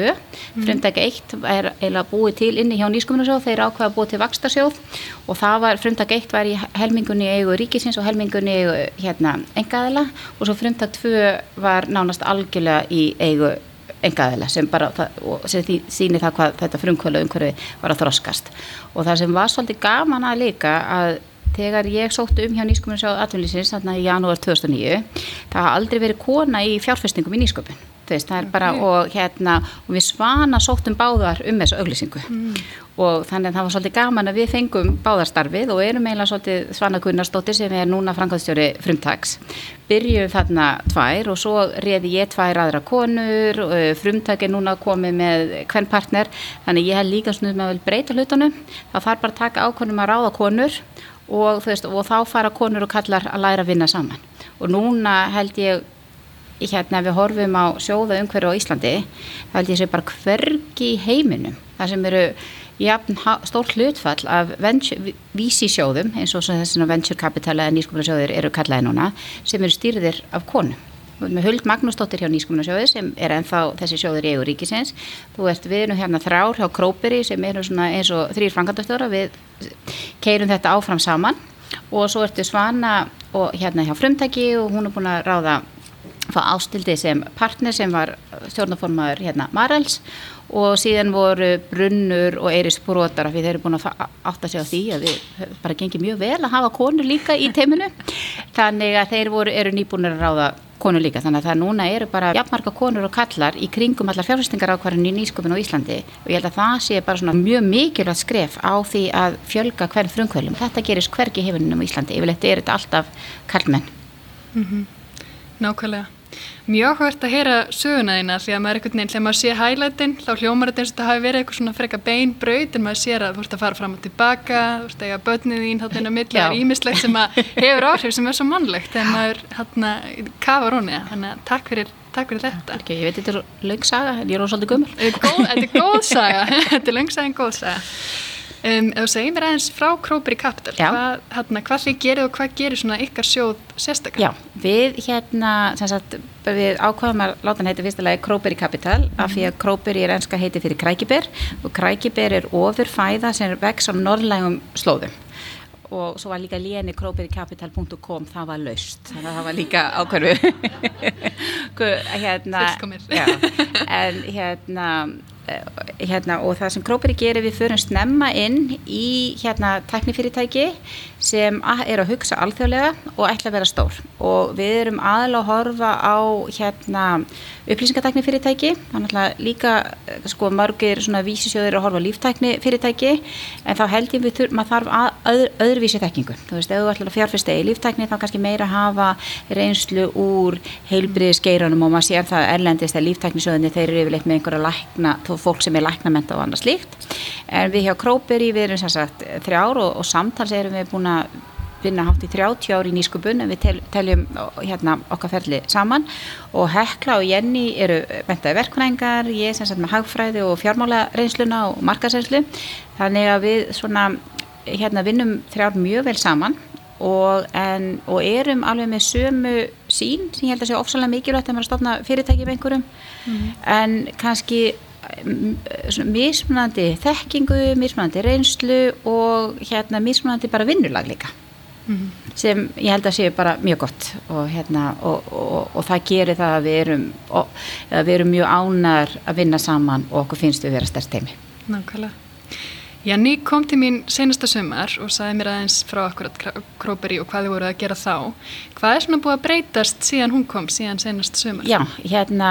mm. 0.55 0.65
Frumdag 0.65 0.97
1 0.97 1.37
er 1.43 1.71
eiginlega 1.81 2.05
búið 2.11 2.35
til 2.41 2.57
inni 2.57 2.79
hjá 2.79 2.87
nýskumunasjóð, 2.89 3.43
þeir 3.45 3.63
ákveða 3.67 3.93
búið 3.95 4.09
til 4.13 4.21
Vakstasjóð 4.23 4.81
og 5.27 5.37
það 5.37 5.61
var, 5.61 5.77
Frumdag 5.77 6.11
1 6.11 6.33
var 6.33 6.49
í 6.49 6.57
helmingunni 6.77 7.29
eigu 7.31 7.55
ríkisins 7.57 7.97
og 7.97 8.07
helmingunni 8.07 8.57
eigu 8.61 8.75
hérna 9.01 9.37
engaðila 9.55 10.07
og 10.39 10.45
svo 10.45 10.57
Frumdag 10.57 10.93
2 10.97 11.15
var 11.61 11.89
nánast 11.91 12.25
algjörlega 12.25 12.87
í 12.89 13.09
eigu 13.19 13.55
engaðilega 14.05 14.51
sem 14.51 14.67
bara 14.69 14.91
síni 15.89 16.19
það 16.21 16.35
hvað 16.37 16.59
þetta 16.59 16.81
frumkvölu 16.81 17.23
umhverfi 17.25 17.69
var 17.81 17.93
að 17.93 18.03
þroskast 18.03 18.51
og 18.93 19.07
það 19.07 19.23
sem 19.23 19.33
var 19.33 19.49
svolítið 19.49 19.79
gaman 19.81 20.27
að 20.27 20.43
líka 20.43 20.73
að 20.93 21.17
þegar 21.57 21.91
ég 21.91 22.15
sóttu 22.15 22.47
um 22.47 22.55
hjá 22.57 22.65
nýsköpun 22.67 23.01
sjá 23.01 23.11
atvinnlýsins 23.25 23.73
þarna 23.75 23.97
í 23.97 24.07
janúar 24.07 24.41
2009 24.41 25.03
það 25.51 25.61
hafa 25.61 25.75
aldrei 25.75 26.01
verið 26.05 26.23
kona 26.23 26.63
í 26.65 26.79
fjárfestingum 26.83 27.37
í 27.37 27.43
nýsköpun. 27.43 27.85
Veist, 28.07 28.29
það 28.29 28.37
er 28.39 28.51
bara 28.51 28.67
okay. 28.71 28.83
og 28.87 29.15
hérna 29.15 29.55
og 29.83 29.95
við 29.97 30.05
svana 30.05 30.59
sóttum 30.63 30.95
báðar 30.95 31.41
um 31.47 31.57
þessu 31.59 31.79
auglýsingu. 31.81 32.21
Mm. 32.31 32.59
og 32.97 33.27
þannig 33.29 33.51
að 33.51 33.57
það 33.57 33.65
var 33.65 33.73
svolítið 33.75 33.93
gaman 33.93 34.29
að 34.31 34.37
við 34.39 34.47
fengum 34.49 34.87
báðarstarfið 35.05 35.71
og 35.73 35.81
erum 35.85 36.07
eiginlega 36.07 36.29
svolítið 36.31 36.71
Svana 36.73 37.01
Gunnarsdóttir 37.03 37.57
sem 37.57 37.75
er 37.77 37.89
núna 37.89 38.15
framkvæmstjóri 38.17 38.65
frumtags. 38.81 39.35
Byrjuðum 39.87 40.31
þarna 40.33 40.69
tvær 40.89 41.29
og 41.29 41.37
svo 41.37 41.67
reði 41.85 42.15
ég 42.15 42.31
tvær 42.33 42.61
aðra 42.63 42.81
konur 42.87 43.61
frumtag 44.01 44.47
er 44.47 44.53
núna 44.55 44.73
komið 44.81 45.19
með 45.19 45.53
hvern 45.69 45.89
partner. 45.91 46.31
Þannig 46.65 46.89
ég 46.89 46.97
hef 46.97 47.11
líka 47.11 47.35
svona 47.37 47.53
með 47.53 47.75
að 47.75 47.83
breyta 47.85 48.17
hlutunum. 48.17 48.57
Þá 48.95 48.97
þarf 48.97 49.21
bara 49.21 49.35
að 49.35 49.39
taka 49.43 49.67
ákonum 49.69 50.01
að 50.01 50.11
ráða 50.15 50.33
konur 50.39 50.81
og, 51.27 51.61
veist, 51.65 51.85
og 51.85 52.05
þá 52.07 52.17
fara 52.27 52.53
konur 52.55 52.87
og 52.87 52.91
kallar 52.91 53.27
að 53.31 53.43
læra 53.43 53.65
að 53.65 53.71
vinna 53.73 53.87
saman. 53.87 54.21
Og 54.59 54.71
núna 54.71 55.27
held 55.35 55.59
ég 55.61 55.85
hérna 56.65 57.03
við 57.05 57.17
horfum 57.17 57.57
á 57.57 57.65
sjóða 57.77 58.21
umhverju 58.23 58.49
á 58.49 58.57
Íslandi 58.57 58.93
þá 59.51 59.57
held 59.59 59.69
ég 59.73 59.79
sé 59.81 59.87
bara 59.91 60.15
hvergi 60.23 60.95
heiminum 61.03 61.57
það 61.77 61.91
sem 61.91 62.07
eru 62.09 62.23
jafn 62.81 63.19
stór 63.45 63.73
hlutfall 63.73 64.25
af 64.25 64.53
vísisjóðum 65.37 66.13
eins 66.17 66.33
og 66.37 66.45
þessina 66.47 66.89
venture 66.89 67.17
capital 67.17 67.59
eða 67.59 67.75
nýsköpunarsjóðir 67.77 68.33
eru 68.33 68.53
kallaði 68.53 68.87
núna 68.87 69.11
sem 69.43 69.61
eru 69.61 69.73
stýrðir 69.73 70.21
af 70.31 70.45
konum 70.49 70.96
með 71.19 71.45
Huld 71.47 71.67
Magnúsdóttir 71.69 72.21
hjá 72.21 72.29
Nýskumunasjóði 72.31 72.87
sem 72.91 73.11
er 73.17 73.33
ennþá 73.37 73.61
þessi 73.79 73.99
sjóður 74.01 74.27
í 74.27 74.33
EU 74.35 74.45
ríkisins. 74.47 74.93
Þú 75.35 75.49
ert 75.51 75.67
við 75.69 75.85
erum 75.87 75.99
hérna 75.99 76.21
þrár 76.21 76.59
hjá 76.59 76.67
Króperi 76.73 77.23
sem 77.25 77.47
svona 77.61 77.89
eins 77.97 78.11
og 78.13 78.33
þrýr 78.37 78.53
frangandastöra 78.53 79.09
við 79.11 79.37
keirum 80.21 80.51
þetta 80.51 80.75
áfram 80.77 81.01
saman. 81.01 81.39
Og 81.91 82.07
svo 82.11 82.23
ertu 82.23 82.45
Svana 82.47 83.07
og 83.35 83.55
hérna 83.57 83.85
hjá 83.87 83.95
Frumtæki 83.97 84.53
og 84.59 84.71
hún 84.71 84.87
er 84.87 84.93
búin 84.93 85.09
að 85.09 85.25
ráða 85.27 85.59
fá 86.31 86.41
ástildi 86.53 86.95
sem 86.99 87.21
partner 87.37 87.75
sem 87.75 87.91
var 87.91 88.15
stjórnaformaður 88.51 89.23
hérna 89.27 89.47
Marels. 89.55 90.01
Og 90.47 90.77
síðan 90.79 91.09
voru 91.11 91.57
brunnur 91.67 92.37
og 92.39 92.53
eiris 92.53 92.77
brotar 92.79 93.27
af 93.27 93.33
því 93.33 93.41
þeir 93.43 93.49
eru 93.55 93.63
búin 93.65 93.75
að 93.75 93.87
átta 94.23 94.47
sig 94.47 94.63
á 94.63 94.69
því 94.69 94.81
að 94.95 95.07
við 95.07 95.55
bara 95.63 95.75
gengið 95.81 96.05
mjög 96.05 96.21
vel 96.21 96.37
að 96.37 96.53
hafa 96.53 96.69
konur 96.77 97.07
líka 97.07 97.35
í 97.35 97.49
teiminu 97.55 97.89
þannig 98.57 98.97
að 98.97 99.11
þeir 99.13 99.29
voru, 99.33 99.53
eru 99.53 99.75
nýbúinir 99.75 100.15
að 100.17 100.23
ráða 100.25 100.47
konur 100.81 101.01
líka 101.01 101.21
þannig 101.23 101.41
að 101.41 101.47
það 101.49 101.59
núna 101.61 101.87
eru 101.89 102.07
bara 102.11 102.33
jafnmarka 102.37 102.73
konur 102.77 103.07
og 103.07 103.13
kallar 103.13 103.57
í 103.57 103.69
kringum 103.73 104.11
allar 104.11 104.27
fjárfestingar 104.27 104.75
ákvarðin 104.75 105.09
í 105.09 105.13
nýsköpun 105.15 105.55
á 105.57 105.61
Íslandi 105.61 106.01
og 106.03 106.27
ég 106.29 106.37
held 106.37 106.49
að 106.51 106.59
það 106.59 106.75
sé 106.87 106.99
bara 107.05 107.21
svona 107.21 107.37
mjög 107.37 107.65
mikilvægt 107.69 108.23
skref 108.23 108.59
á 108.61 108.73
því 108.91 109.05
að 109.23 109.39
fjölga 109.49 109.89
hvern 109.93 110.13
frumkvölum. 110.13 110.59
Þetta 110.59 110.85
gerist 110.89 111.13
hvergi 111.15 111.47
hefinunum 111.47 111.81
á 111.81 111.87
Íslandi, 111.87 112.19
yfirleitt 112.19 112.45
er 112.45 112.61
þetta 112.61 112.77
alltaf 112.77 113.31
kallmenn. 113.49 113.89
Mm 114.53 114.67
-hmm. 114.69 114.85
Nákvæmlega 115.65 116.16
mjög 116.67 116.97
hvort 116.99 117.23
að 117.23 117.33
heyra 117.33 117.55
söguna 117.71 118.17
þína 118.19 118.37
því 118.43 118.53
að 118.55 118.61
maður 118.63 118.77
er 118.77 118.79
einhvern 118.79 118.99
veginn, 118.99 119.11
þegar 119.13 119.23
maður 119.27 119.39
sé 119.39 119.53
hælætin 119.55 120.15
þá 120.19 120.31
hljómar 120.41 120.71
þetta 120.71 120.83
eins 120.83 120.91
og 120.91 120.95
þetta 120.97 121.07
hafi 121.07 121.23
verið 121.25 121.41
eitthvað 121.41 121.59
svona 121.59 121.75
freka 121.77 121.99
bein 122.07 122.33
braut 122.41 122.75
en 122.75 122.85
maður 122.87 123.01
sér 123.03 123.25
að 123.27 123.37
þú 123.37 123.45
ert 123.45 123.55
að 123.57 123.63
fara 123.63 123.79
fram 123.79 123.95
og 123.97 124.01
tilbaka 124.03 124.63
þú 124.81 124.89
ert 124.89 125.01
að 125.01 125.07
eiga 125.07 125.19
börnið 125.29 125.63
þín 125.67 125.81
þarna 125.83 126.01
inn 126.01 126.11
á 126.11 126.17
milli 126.17 126.39
það 126.39 126.49
er 126.49 126.59
ímislegt 126.61 127.03
sem 127.03 127.19
hefur 127.63 127.87
áhrif 127.91 128.17
sem 128.17 128.27
er 128.27 128.39
svo 128.39 128.47
mannlegt 128.51 128.99
en 128.99 129.11
maður 129.13 129.43
hérna 129.57 129.93
kafar 130.43 130.77
hún 130.79 130.91
þannig 131.11 131.29
að 131.31 131.43
takk 131.51 131.71
fyrir, 131.73 131.93
takk 132.15 132.33
fyrir 132.33 132.45
þetta. 132.49 132.79
okay, 132.81 132.99
Ég 132.99 133.07
veit 133.09 133.21
þetta 133.21 133.35
er 133.37 133.69
löngsaga 133.71 134.17
en 134.21 134.31
ég 134.31 134.39
er 134.39 134.47
ósaldið 134.47 134.73
gummul 134.73 134.95
Þetta 134.97 135.45
er 135.55 135.67
góð 135.71 136.01
saga 136.07 136.47
þetta 136.73 136.83
er 136.83 136.99
löngsaga 136.99 137.31
en 137.31 137.37
góð 137.37 137.53
saga 137.61 137.79
Um, 138.65 138.87
ef 138.97 139.05
þú 139.05 139.09
segir 139.11 139.33
mér 139.35 139.45
aðeins 139.51 139.67
frá 139.69 139.91
Króperi 140.01 140.37
Capital, 140.39 140.73
hvað, 140.79 141.19
hérna, 141.35 141.61
hvað 141.67 141.83
þið 141.83 141.97
gerir 142.01 142.23
og 142.25 142.31
hvað 142.33 142.55
gerir 142.57 142.79
svona 142.81 142.97
ykkar 143.05 143.27
sjóð 143.29 143.51
sérstaklega? 143.77 144.31
Já, 144.33 144.55
við 144.63 144.97
hérna, 145.05 145.51
sem 145.77 145.91
sagt, 145.91 146.17
við 146.47 146.81
ákvaðum 146.81 147.21
að 147.27 147.35
láta 147.45 147.61
hann 147.61 147.69
heiti 147.69 147.85
fyrstulega 147.85 148.23
Króperi 148.25 148.57
Capital 148.57 149.03
mm 149.05 149.21
af 149.27 149.33
því 149.33 149.45
að 149.47 149.55
Króperi 149.61 150.03
er 150.05 150.15
enska 150.15 150.37
heiti 150.41 150.61
fyrir 150.63 150.77
krækiber 150.79 151.29
og 151.63 151.71
krækiber 151.73 152.35
er 152.39 152.49
ofurfæða 152.55 153.33
sem 153.35 153.55
vex 153.61 153.89
á 153.89 153.93
norðlægum 153.93 154.59
slóðum. 154.77 155.13
Og 155.87 156.19
svo 156.19 156.33
var 156.33 156.41
líka 156.43 156.59
léni 156.59 156.93
krópericapital.com 156.97 158.25
það 158.27 158.49
var 158.49 158.59
laust, 158.59 158.99
þannig 159.07 159.29
að 159.29 159.37
það 159.37 159.47
var 159.47 159.57
líka 159.57 159.83
ákvæðu 160.01 160.33
hérna, 162.25 162.65
en 163.87 164.21
hérna 164.27 164.87
hérna, 165.99 166.39
og 166.43 166.57
það 166.59 166.73
sem 166.75 166.85
Króperi 166.85 167.15
gerir 167.17 167.45
við 167.45 167.57
förum 167.57 167.79
snemma 167.81 168.31
inn 168.35 168.77
í 168.83 169.35
hérna 169.41 169.77
teknifyrirtæki 169.89 170.69
sem 171.23 171.61
er 171.87 172.01
að 172.01 172.11
hugsa 172.11 172.37
alþjóðlega 172.43 172.91
og 173.15 173.23
ætla 173.29 173.49
að 173.49 173.57
vera 173.57 173.69
stór. 173.69 174.01
Og 174.19 174.53
við 174.57 174.73
erum 174.83 174.99
aðal 174.99 175.39
að 175.39 175.47
horfa 175.51 175.91
á 175.97 176.17
hérna 176.57 177.05
upplýsingatekni 177.67 178.23
fyrirtæki 178.23 178.73
þannig 178.91 179.15
að 179.17 179.41
líka 179.43 179.71
sko 180.29 180.49
margir 180.53 181.01
vísisjóðir 181.27 181.77
að 181.79 181.85
horfa 181.87 182.01
líftækni 182.03 182.53
fyrirtæki 182.63 183.13
en 183.65 183.77
þá 183.79 183.83
held 183.91 184.13
ég 184.15 184.23
við 184.23 184.53
maður 184.55 184.71
þarf 184.71 184.93
að, 184.99 185.09
öð, 185.31 185.43
öðruvísi 185.65 186.01
þekkingu. 186.03 186.37
Þú 186.47 186.59
veist, 186.59 186.71
ef 186.71 186.83
þú 186.83 186.91
ætlar 186.93 187.11
að 187.11 187.17
fjárfesta 187.17 187.55
í 187.55 187.65
líftækni 187.67 188.07
þá 188.07 188.15
kannski 188.21 188.41
meira 188.41 188.69
hafa 188.71 189.09
reynslu 189.49 190.07
úr 190.15 190.59
heilbriðisgeiranum 190.91 191.87
og 191.87 191.93
maður 191.95 192.09
sér 192.11 192.29
það 192.29 192.47
erlendist 192.53 192.97
að 192.97 193.07
líftæknisjóðinni 193.09 193.73
þeir 193.73 193.87
eru 193.87 194.01
yfirleitt 194.05 194.29
með 194.29 194.39
einhverja 194.39 194.63
lækna, 194.63 195.17
fólk 195.41 195.61
sem 195.65 195.75
er 195.75 195.85
læknamenta 195.85 196.37
og 196.37 196.45
annað 196.45 196.63
slíkt. 196.63 196.97
En 197.47 197.71
við 197.73 197.87
hjá 197.87 197.97
Króperi 197.99 198.53
við 198.55 198.69
erum 198.69 198.89
sagt 198.91 199.23
þrjár 199.45 199.81
og, 199.83 200.01
og 200.01 200.07
samtals 200.07 200.55
erum 200.55 200.75
við 200.77 200.91
búin 200.91 201.09
að 201.11 201.37
vinna 201.83 202.05
hátt 202.07 202.23
í 202.25 202.29
30 202.31 202.73
ári 202.73 202.91
í 202.91 202.95
nýskupun 202.95 203.43
en 203.43 203.51
við 203.51 203.59
tel, 203.63 203.75
teljum 203.93 204.23
hérna 204.57 204.97
okkar 205.13 205.31
ferli 205.35 205.61
saman. 205.69 206.07
Og 206.57 206.69
Hekla 206.73 207.19
og 207.19 207.27
Jenny 207.27 207.67
eru 207.77 208.01
mentaði 208.29 208.57
verknængar, 208.57 209.29
ég 209.31 209.51
er 209.51 209.57
sem 209.57 209.69
sagt 209.69 209.81
með 209.81 209.93
hagfræði 209.95 210.45
og 210.45 210.57
fjármála 210.61 211.07
reynsluna 211.17 211.67
og 211.71 211.83
markasreynslu 211.85 212.43
þannig 212.97 213.29
að 213.33 213.45
við 213.45 213.67
svona 213.77 214.09
hérna 214.67 215.05
vinnum 215.05 215.37
þrjár 215.53 215.77
mjög 215.79 216.09
vel 216.09 216.17
saman 216.19 216.57
og, 216.97 217.45
en, 217.53 217.99
og 218.09 218.23
erum 218.25 218.65
alveg 218.67 218.89
með 218.89 219.05
sömu 219.05 219.53
sín 219.85 220.27
sem 220.33 220.47
ég 220.47 220.55
held 220.55 220.65
að 220.65 220.71
sé 220.71 220.79
ofsalega 220.79 221.13
mikilvægt 221.13 221.51
að 221.51 221.57
maður 221.59 221.69
stofna 221.69 221.95
fyrirtæki 222.07 222.45
með 222.45 222.55
einhverjum. 222.55 222.85
Mm. 223.27 223.47
en 223.77 223.95
kannski 224.17 224.61
mismunandi 226.05 226.87
þekkingu, 227.01 227.59
mismunandi 227.79 228.23
reynslu 228.25 228.79
og 229.07 229.59
hérna 229.61 230.01
mismunandi 230.03 230.49
bara 230.51 230.65
vinnulag 230.67 231.07
líka 231.07 231.27
mm 231.87 231.95
-hmm. 231.95 232.31
sem 232.35 232.69
ég 232.77 232.91
held 232.91 233.05
að 233.05 233.17
séu 233.19 233.31
bara 233.31 233.57
mjög 233.61 233.77
gott 233.77 234.15
og, 234.29 234.49
hérna, 234.49 234.95
og, 235.01 235.23
og, 235.31 235.69
og 235.73 235.85
það 235.85 236.03
gerir 236.05 236.35
það 236.35 236.57
að 236.57 236.63
við 236.63 236.79
erum, 236.81 237.13
við 237.89 238.13
erum 238.13 238.29
mjög 238.29 238.47
ánar 238.47 239.09
að 239.25 239.35
vinna 239.35 239.57
saman 239.57 240.05
og 240.11 240.19
okkur 240.19 240.37
finnst 240.37 240.63
við 240.63 240.69
að 240.69 240.73
vera 240.73 240.85
stærst 240.85 241.11
teimi 241.11 241.31
Nákvæmlega 241.67 242.11
Janni 243.07 243.37
kom 243.43 243.63
til 243.63 243.77
mín 243.79 244.01
senasta 244.11 244.47
sömar 244.47 244.91
og 244.99 245.11
saði 245.13 245.37
mér 245.39 245.47
aðeins 245.47 245.77
frá 245.87 246.01
akkurat 246.09 246.41
Króperi 246.81 247.21
og 247.21 247.29
hvað 247.29 247.45
þið 247.45 247.53
voru 247.53 247.67
að 247.69 247.77
gera 247.79 247.95
þá. 247.95 248.33
Hvað 248.75 248.95
er 248.95 249.05
svona 249.05 249.19
búið 249.23 249.35
að 249.37 249.45
breytast 249.45 250.03
síðan 250.03 250.33
hún 250.35 250.43
kom, 250.49 250.67
síðan 250.67 250.99
senasta 250.99 251.39
sömar? 251.39 251.69
Já, 251.69 251.79
hérna, 252.03 252.49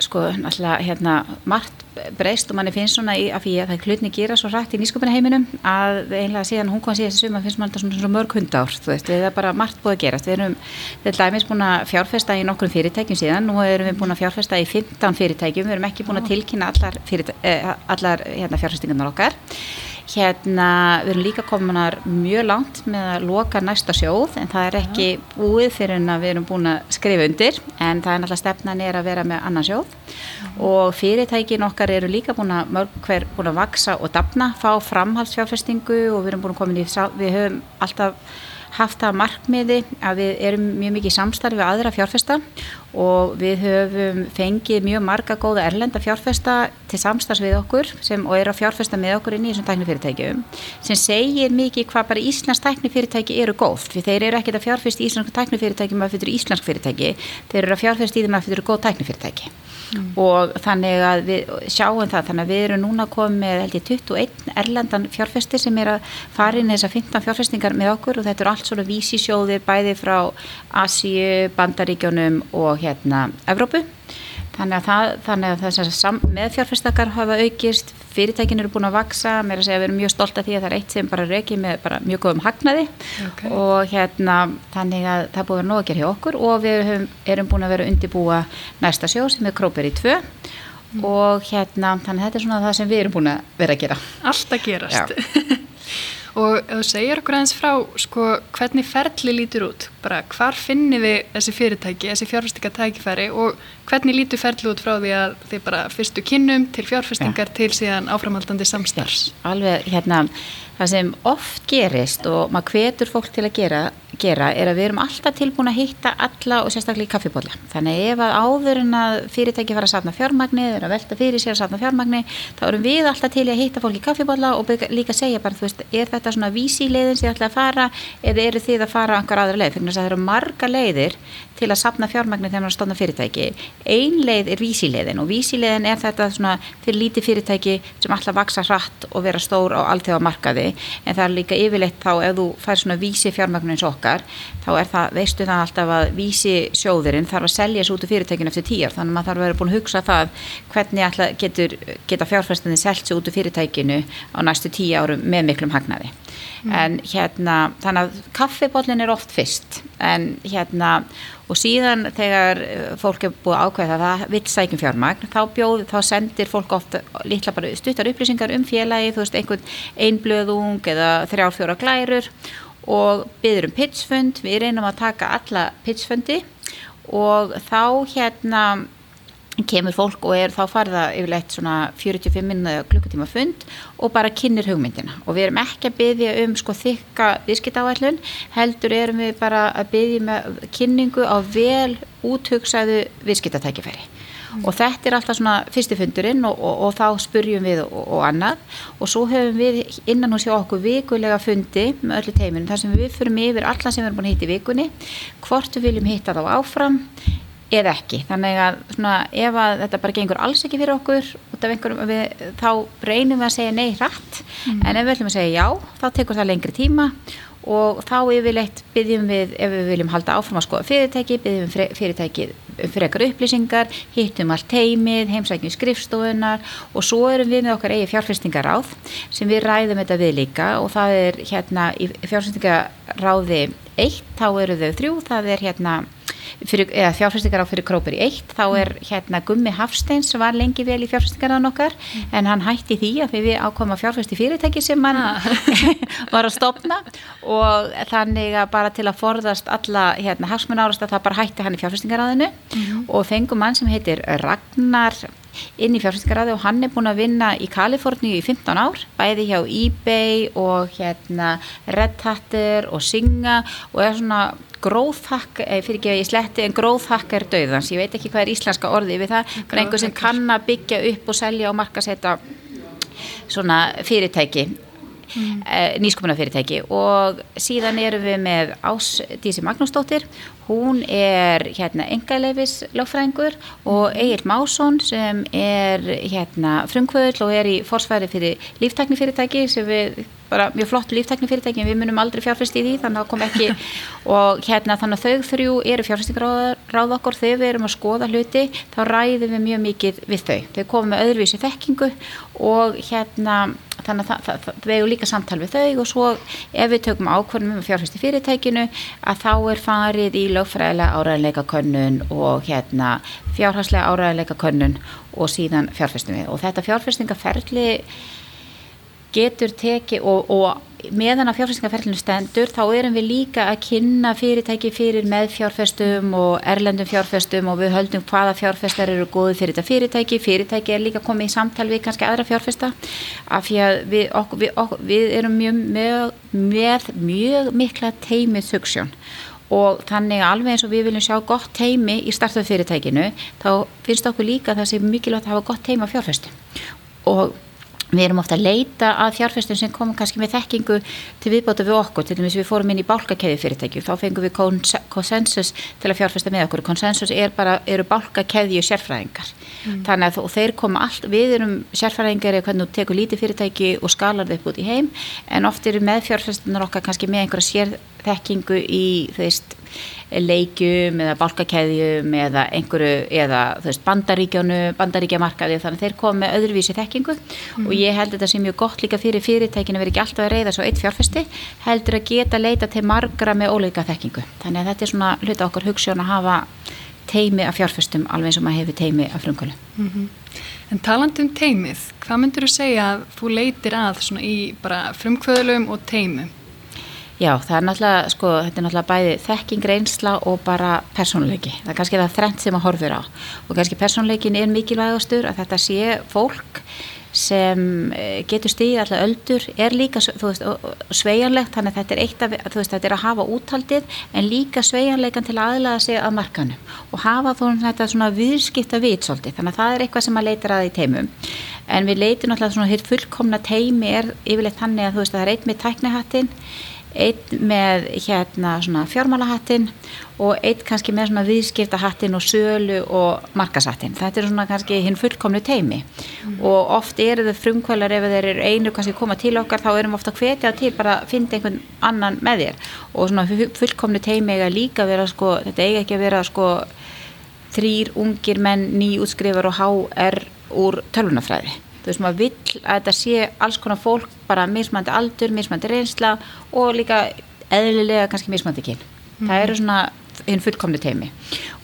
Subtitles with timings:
[0.00, 1.79] sko, náttúrulega, hérna, margt
[2.18, 4.80] breyst og manni finnst svona í að því að það klutni gera svo rætt í
[4.80, 8.14] nýsköpuna heiminum að einlega síðan hún kom síðan þessi sömar finnst mann þetta svona, svona
[8.16, 10.30] mörg hundár, þú veist, við erum bara margt búið að gerast.
[10.30, 10.56] Við erum,
[11.04, 14.60] er dæmis búin að fjárfesta í nokkrum fyrirtækjum síðan, nú erum við búin að fjárfesta
[14.60, 16.98] í 15 fyrirtækjum, við erum ekki búin að tilkynna allar,
[17.42, 19.38] eh, allar hérna, fjárfestingarnar okkar.
[20.10, 24.78] Hérna, við erum líka kominar mjög langt með að loka næsta sjóð en það er
[24.80, 27.60] ekki búið fyrir en að við erum búin að skrifa undir.
[27.78, 29.99] En það er náttúrulega stefnan er að vera með annan sjóð
[30.58, 34.76] og fyrirtækin okkar eru líka búin að mörg hver búin að vaksa og dapna, fá
[34.84, 36.86] framhaldsfjárfestingu og við erum búin að koma í,
[37.20, 38.38] við höfum alltaf
[38.76, 42.38] haft það markmiði að við erum mjög mikið samstarfi við aðra fjárfesta
[42.94, 46.56] og við höfum fengið mjög marga góða erlenda fjárfesta
[46.90, 50.42] til samstarfs við okkur sem, og eru að fjárfesta með okkur inn í þessum tæknifyrirtækjum
[50.86, 53.86] sem segir mikið hvað bara Íslands tæknifyrirtæki eru góð.
[53.94, 57.16] Því þeir eru ekkert að fjárfesta í Íslands tæknifyrirtæki að fyrir Íslands fyrirtæki.
[57.52, 59.52] Þeir eru að fjárfesta í þeim að fyrir góð tæknifyrirtæki.
[59.90, 60.10] Mm.
[60.22, 63.86] og þannig að við sjáum það, þannig að við erum núna komið með held ég
[63.88, 68.20] 21 erlendan fjárfesti sem er að fara inn þessar 15 fjárfestingar með okkur.
[68.20, 70.14] Og þetta eru allt svona vísisjóðir bæði frá
[70.84, 73.84] Asíu, Bandaríkjónum og hérna Evrópu
[74.60, 79.56] Þannig að, það, þannig að þessar meðfjárfestakar hafa aukist, fyrirtækin eru búin að vaksa, mér
[79.56, 81.08] er að segja að við erum mjög stolt af því að það er eitt sem
[81.08, 82.82] bara reiki með bara mjög góðum hagnaði
[83.28, 83.52] okay.
[83.56, 84.36] og hérna
[84.74, 87.50] þannig að það búið að vera nóg að gera hjá okkur og við höfum, erum
[87.54, 88.42] búin að vera að undibúa
[88.84, 91.06] næsta sjó sem er Króper í 2 mm.
[91.08, 93.86] og hérna þannig að þetta er svona það sem við erum búin að vera að
[93.86, 94.00] gera.
[94.34, 95.16] Alltaf gerast.
[96.38, 101.18] Og þú segir okkur aðeins frá sko, hvernig ferli lítur út, bara hvar finnir við
[101.34, 103.58] þessi fyrirtæki, þessi fjárfæstinga tækifæri og
[103.90, 107.54] Hvernig lítur ferli út frá því að þið bara fyrstu kynnum til fjárfestingar ja.
[107.56, 109.32] til síðan áframhaldandi samstarfs?
[109.32, 110.20] Ja, alveg, hérna,
[110.80, 113.80] það sem oft gerist og maður hvetur fólk til að gera,
[114.20, 117.52] gera er að við erum alltaf tilbúin að hitta alla og sérstaklega í kaffibóla.
[117.72, 121.42] Þannig ef að áður en að fyrirtæki fara að satna fjármagni eða að velta fyrir
[121.42, 122.22] sér að satna fjármagni,
[122.56, 125.66] þá erum við alltaf til að hitta fólk í kaffibóla og líka segja bara, þú
[125.68, 127.86] veist, er þetta svona vísi leiðin sem þið ætla að fara
[128.24, 129.76] eða eru þið að fara einhver aðra leið?
[129.76, 131.20] Fyrir þess að það eru marga leiðir
[131.60, 133.46] til að sapna fjármagni þegar maður stofna fyrirtæki.
[133.84, 138.64] Ein leið er vísileiðin og vísileiðin er þetta svona fyrir líti fyrirtæki sem alltaf vaksa
[138.64, 140.69] hratt og vera stór á alltaf markaði
[141.04, 144.24] en það er líka yfirleitt þá ef þú fær svona vísi fjármagnin eins okkar
[144.64, 148.12] þá er það, veistu það alltaf að vísi sjóðurinn þarf að selja þessu út af
[148.12, 150.32] fyrirtækinu eftir tíjar þannig að maður þarf að vera búin að hugsa það
[150.74, 151.76] hvernig getur,
[152.10, 154.00] geta fjárfæstinni selgt sér út af fyrirtækinu
[154.36, 156.72] á næstu tíu árum með miklum hagnaði mm.
[156.72, 161.00] en hérna þannig að kaffibóllin er oft fyrst en hérna
[161.50, 165.84] og síðan þegar eh, fólk er búið ákveða að það vil sækjum fjármagn þá bjóð,
[165.90, 169.70] þá sendir fólk ofta litla bara stuttar upplýsingar um félagi þú veist einhvern
[170.08, 172.30] einblöðung eða þrjárfjóra glærur
[172.86, 176.40] og byður um pitchfund, við reynum að taka alla pitchfundi
[177.10, 177.82] og þá
[178.14, 178.64] hérna
[179.68, 183.66] kemur fólk og er þá farða yfirleitt svona 45 minna klukkutíma fund
[183.98, 185.18] og bara kynir hugmyndina.
[185.26, 188.20] Og við erum ekki að byggja um sko þykka viðskiptáallun
[188.56, 194.08] heldur erum við bara að byggja með kynningu á vel úthugsaðu viðskiptatækifæri
[194.50, 194.64] mm.
[194.64, 198.64] og þetta er alltaf svona fyrstifundurinn og, og, og þá spurjum við og, og annað
[198.98, 202.96] og svo höfum við innan hos hjá okkur vikulega fundi með öllu teiminu þar sem
[202.96, 204.90] við fyrum yfir alla sem við erum búin að hitta í vikunni
[205.46, 207.00] hvort við viljum hitta þá áfram
[207.70, 211.28] eða ekki, þannig að svona, ef að þetta bara gengur alls ekki fyrir okkur
[212.08, 212.70] við, þá
[213.06, 214.80] reynum við að segja nei hratt, mm.
[214.82, 217.06] en ef við ætlum að segja já, þá tekur það lengri tíma
[217.70, 221.96] og þá yfirleitt byggjum við ef við viljum halda áfram að skoða fyrirtæki byggjum við
[221.98, 226.64] fyrirtæki um frekar upplýsingar, hittum allt heimið heimsækjum skrifstofunar
[226.94, 228.94] og svo erum við með okkar eigi fjárfestingaráð
[229.30, 233.62] sem við ræðum þetta við líka og það er hérna í fjárfestingaráði
[234.06, 235.98] eitt, þá eru þau þrjú, það er hérna
[236.66, 240.84] fyrir, eða fjárfæstingar á fyrir Króper í eitt þá er hérna Gummi Hafsteins var lengi
[240.86, 242.28] vel í fjárfæstingarnaðan okkar mm.
[242.36, 245.50] en hann hætti því að við ákoma fjárfæsti fyrirtæki sem hann ah.
[246.34, 247.00] var að stopna
[247.42, 251.66] og þannig að bara til að forðast alla hérna hagsmun árast að það bara hætti
[251.66, 253.04] hann í fjárfæstingarnaðinu mm.
[253.08, 255.16] og fengum mann sem heitir Ragnar
[255.78, 259.46] inn í fjárfæstingarnaði og hann er búin að vinna í Kaliforníu í 15 ár bæði
[259.50, 261.54] hjá eBay og hérna
[261.90, 263.60] Red Hatter og Singa
[263.92, 264.42] og er svona
[264.80, 268.46] gróðhakk, eh, fyrir ekki að ég sletti en gróðhakk er döðans, ég veit ekki hvað
[268.46, 271.76] er íslenska orði við það, en einhver sem kann að byggja upp og selja og
[271.76, 272.38] markasetta
[273.50, 274.68] svona fyrirtæki
[275.34, 275.62] mm.
[275.66, 280.26] eh, nýskupuna fyrirtæki og síðan erum við með Ásdísi Magnúsdóttir.
[280.70, 283.56] Hún er hérna engaleivis lögfræðingur
[283.90, 289.88] og Egil Másson sem er hérna frumkvöðl og er í forsværi fyrir líftækni fyrirtæki sem
[289.88, 293.28] við bara mjög flott líftækni fyrirtæki en við munum aldrei fjárfæst í því þannig að
[293.30, 293.68] kom ekki.
[294.36, 298.64] Og hérna þannig að þau þrjú eru fjárfæstingaráð okkur þegar við erum að skoða hluti
[298.94, 300.58] þá ræðum við mjög mikið við þau.
[300.74, 302.10] Þau komum með öðruvísi þekkingu
[302.70, 303.60] og hérna
[304.06, 306.26] þannig að það, það, við hefum líka samtal við þau og svo
[306.72, 308.86] ef við tökum ákvörnum um fjárfæst í fyrirtækinu
[309.20, 313.14] að þá er farið í lögfræðilega áræðilega könnun og hérna
[313.58, 314.98] fjárhæslega áræðilega könnun
[315.36, 316.50] og síðan fjárfæstum við.
[316.50, 317.88] Og þetta fjárfæstingaferli
[319.34, 324.90] getur tekið og, og meðan að fjárfæstingaferlinu stendur þá erum við líka að kynna fyrirtæki
[324.94, 330.40] fyrir meðfjárfæstum og erlendum fjárfæstum og við höldum hvaða fjárfæstar eru góði fyrir þetta fyrirtæki.
[330.44, 332.90] Fyrirtæki er líka komið í samtal við kannski aðra fjárfæsta
[333.48, 336.26] af því að við, okkur, við, okkur, við erum mjög með,
[336.74, 339.14] með mjög mikla teimið suksjón
[339.70, 343.28] og þannig alveg eins og við viljum sjá gott teimi í startuð fyrirtækinu
[343.62, 343.70] þá
[344.06, 346.56] finnst okkur líka það sem mikilvægt að hafa gott teima fjárfæstum
[347.30, 347.54] og
[348.10, 351.00] við erum ofta að leita að fjárfæstum sem komum kannski með þekkingu
[351.42, 354.54] til viðbáta við okkur, til dæmis við fórum inn í bálkakeði fyrirtækju, þá fengum við
[355.12, 359.54] konsensus til að fjárfæsta með okkur, konsensus er bara, eru bálkakeðju sérfræðingar?
[359.80, 360.02] Mm.
[360.04, 364.12] þannig að þeir koma allt, við erum sérfræðingar eða hvernig þú tekur lítið fyrirtæki og
[364.12, 365.08] skalar þau upp út í heim,
[365.48, 367.68] en oft eru með fjárfæstunar okkar kannski með einhverja
[368.20, 369.76] sérþekkingu í, veist
[370.30, 377.34] leikjum eða bálkakeðjum eða einhverju, eða veist bandaríkjánu, bandaríkjamarkaði þannig þeir komi með öðruvísi þekkingu
[377.34, 377.88] mm.
[377.88, 380.74] og ég held þetta sé mjög gott líka fyrir fyrirtækinu vera ekki alltaf að reyða
[380.76, 381.42] svo eitt fjárfesti
[381.88, 385.66] heldur að geta leita til margra með óleika þekkingu þannig að þetta er svona hluta
[385.66, 386.60] okkar hugssjón að hafa
[387.30, 390.28] teimi af fjárfestum alveg eins og maður hefur teimi af frumkvölu mm -hmm.
[390.90, 395.86] En talandum teimið, hvað myndur þú segja að þú leitir að svona í bara frumkvöðlum
[395.88, 396.48] og teimum?
[397.40, 401.70] Já, það er náttúrulega, sko, þetta er náttúrulega bæði þekking, reynsla og bara persónuleiki.
[401.86, 403.20] Það er kannski það þrengt sem að horfir á.
[403.64, 406.82] Og kannski persónuleikin er mikilvægastur að þetta sé fólk
[407.32, 410.66] sem eh, getur stíði alltaf öldur, er líka, veist,
[411.14, 414.84] sveianlegt, þannig að þetta er eitt þú veist, þetta er að hafa úthaldið en líka
[414.84, 416.94] sveianleikan til aðlaða sig að markanum.
[417.08, 420.76] Og hafa þú þetta svona viðskipta vitsóldi, þannig að það er eitthvað sem að leita
[420.76, 421.32] að í teimum.
[421.90, 425.46] En við leitum náttúrulega svona hér fullkomna teimi er yfirleitt þannig að þú veist, það
[425.46, 426.56] er eitt með tæknihattin
[427.14, 429.88] einn með hérna svona fjármálahattin
[430.40, 434.14] og einn kannski með svona viðskiptahattin og sölu og markashattin.
[434.18, 436.60] Þetta er svona kannski hinn fullkomnu teimi mm.
[436.60, 440.14] og oft eru þau frumkvælar ef þeir eru einu kannski koma til okkar þá erum
[440.14, 443.46] við ofta hvetjað til bara að finna einhvern annan með þér og svona
[443.82, 446.70] fullkomnu teimi eiga líka vera sko, þetta eiga ekki að vera sko
[447.74, 450.42] þrýr ungir menn nýjútskrifar og HR
[450.80, 455.54] úr tölvunafræði þú veist maður vill að þetta sé alls konar fólk bara mismandi aldur,
[455.54, 456.36] mismandi reynsla
[456.72, 457.26] og líka
[457.70, 459.46] eðlilega kannski mismandi kyn mm.
[459.46, 460.00] það eru svona
[460.46, 461.30] hinn fullkomni teimi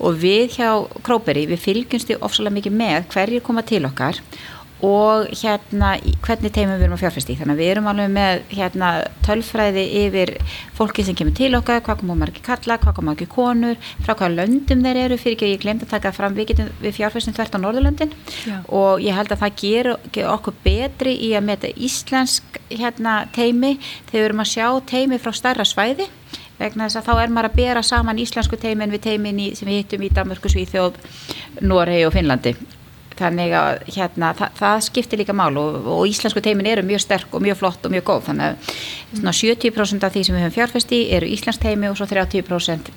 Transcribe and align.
og 0.01 0.17
við 0.23 0.57
hjá 0.57 0.71
Króperi 1.05 1.45
við 1.51 1.63
fylgjumst 1.63 2.11
því 2.11 2.21
ofsalega 2.25 2.57
mikið 2.57 2.77
með 2.81 3.09
hverjir 3.13 3.45
koma 3.45 3.65
til 3.67 3.83
okkar 3.89 4.21
og 4.21 4.56
hérna 4.81 5.95
hvernig 6.25 6.53
teimum 6.53 6.77
við 6.77 6.85
erum 6.85 6.97
að 6.97 7.03
fjárfæst 7.05 7.31
í? 7.33 7.37
Þannig 7.39 7.55
að 7.55 7.61
við 7.63 7.71
erum 7.73 7.87
alveg 7.91 8.11
með 8.13 8.43
hérna 8.53 8.91
tölfræði 9.25 9.85
yfir 10.03 10.33
fólki 10.77 11.05
sem 11.07 11.17
kemur 11.17 11.35
til 11.37 11.55
okkar, 11.57 11.81
hvað 11.87 12.03
komum 12.03 12.21
margir 12.21 12.45
kalla, 12.45 12.77
hvað 12.83 12.99
komum 12.99 13.11
margir 13.13 13.31
konur, 13.33 13.81
frá 14.05 14.13
hvaða 14.13 14.35
löndum 14.35 14.85
þeir 14.85 15.01
eru 15.07 15.19
fyrir 15.21 15.37
ekki 15.39 15.49
að 15.49 15.55
ég 15.55 15.65
glemt 15.65 15.87
að 15.87 15.95
taka 15.95 16.13
fram 16.13 16.37
við, 16.37 16.51
getum, 16.53 16.71
við 16.83 16.97
fjárfæstum 16.99 17.37
þvert 17.39 17.57
á 17.57 17.59
Norðurlöndin. 17.65 18.15
Já. 18.47 18.59
og 18.69 19.01
ég 19.01 19.17
held 19.17 19.33
að 19.33 19.43
það 19.47 19.59
ger, 19.63 19.91
ger 20.13 20.31
okkur 20.35 20.61
betri 20.65 21.17
í 21.25 21.33
að 21.39 21.49
meta 21.49 21.73
íslensk 21.73 22.61
hérna 22.69 23.19
teimi 23.33 23.77
þegar 24.11 24.21
við 24.21 24.29
erum 24.29 24.45
að 24.45 24.53
sjá 24.53 24.69
teimi 24.93 25.21
frá 25.23 25.33
starra 25.33 25.65
svæði. 25.65 26.11
Vegna 26.57 26.87
þess 26.87 27.03
að 27.03 27.09
þá 27.09 27.15
er 27.21 27.33
maður 27.33 27.51
að 27.51 27.59
bera 27.59 27.83
saman 27.85 28.21
íslensku 28.21 28.57
teimin 28.61 28.93
við 28.93 29.05
teimin 29.11 29.43
í, 29.45 29.51
sem 29.57 29.69
við 29.69 29.83
hittum 29.83 30.07
í 30.07 30.13
Danmörku, 30.17 30.49
Svíþjóð, 30.49 30.97
Noregi 31.61 32.07
og 32.09 32.17
Finnlandi 32.17 32.57
þannig 33.17 33.55
að 33.57 33.83
hérna, 33.97 34.33
það, 34.37 34.55
það 34.61 34.85
skiptir 34.89 35.23
líka 35.23 35.37
mál 35.37 35.51
og, 35.61 35.81
og 35.97 36.05
íslensku 36.11 36.43
teimin 36.45 36.69
eru 36.71 36.85
mjög 36.87 37.05
sterk 37.07 37.35
og 37.35 37.45
mjög 37.45 37.61
flott 37.63 37.89
og 37.89 37.95
mjög 37.95 38.07
góð 38.11 38.23
þannig 38.31 38.47
að 38.47 38.71
mm. 39.23 39.35
70% 39.41 40.07
af 40.07 40.15
því 40.15 40.25
sem 40.27 40.37
við 40.37 40.47
höfum 40.47 40.57
fjárfesti 40.59 41.03
eru 41.17 41.31
íslensk 41.33 41.63
teimi 41.65 41.91
og 41.91 41.99
svo 41.99 42.09
30% 42.11 42.93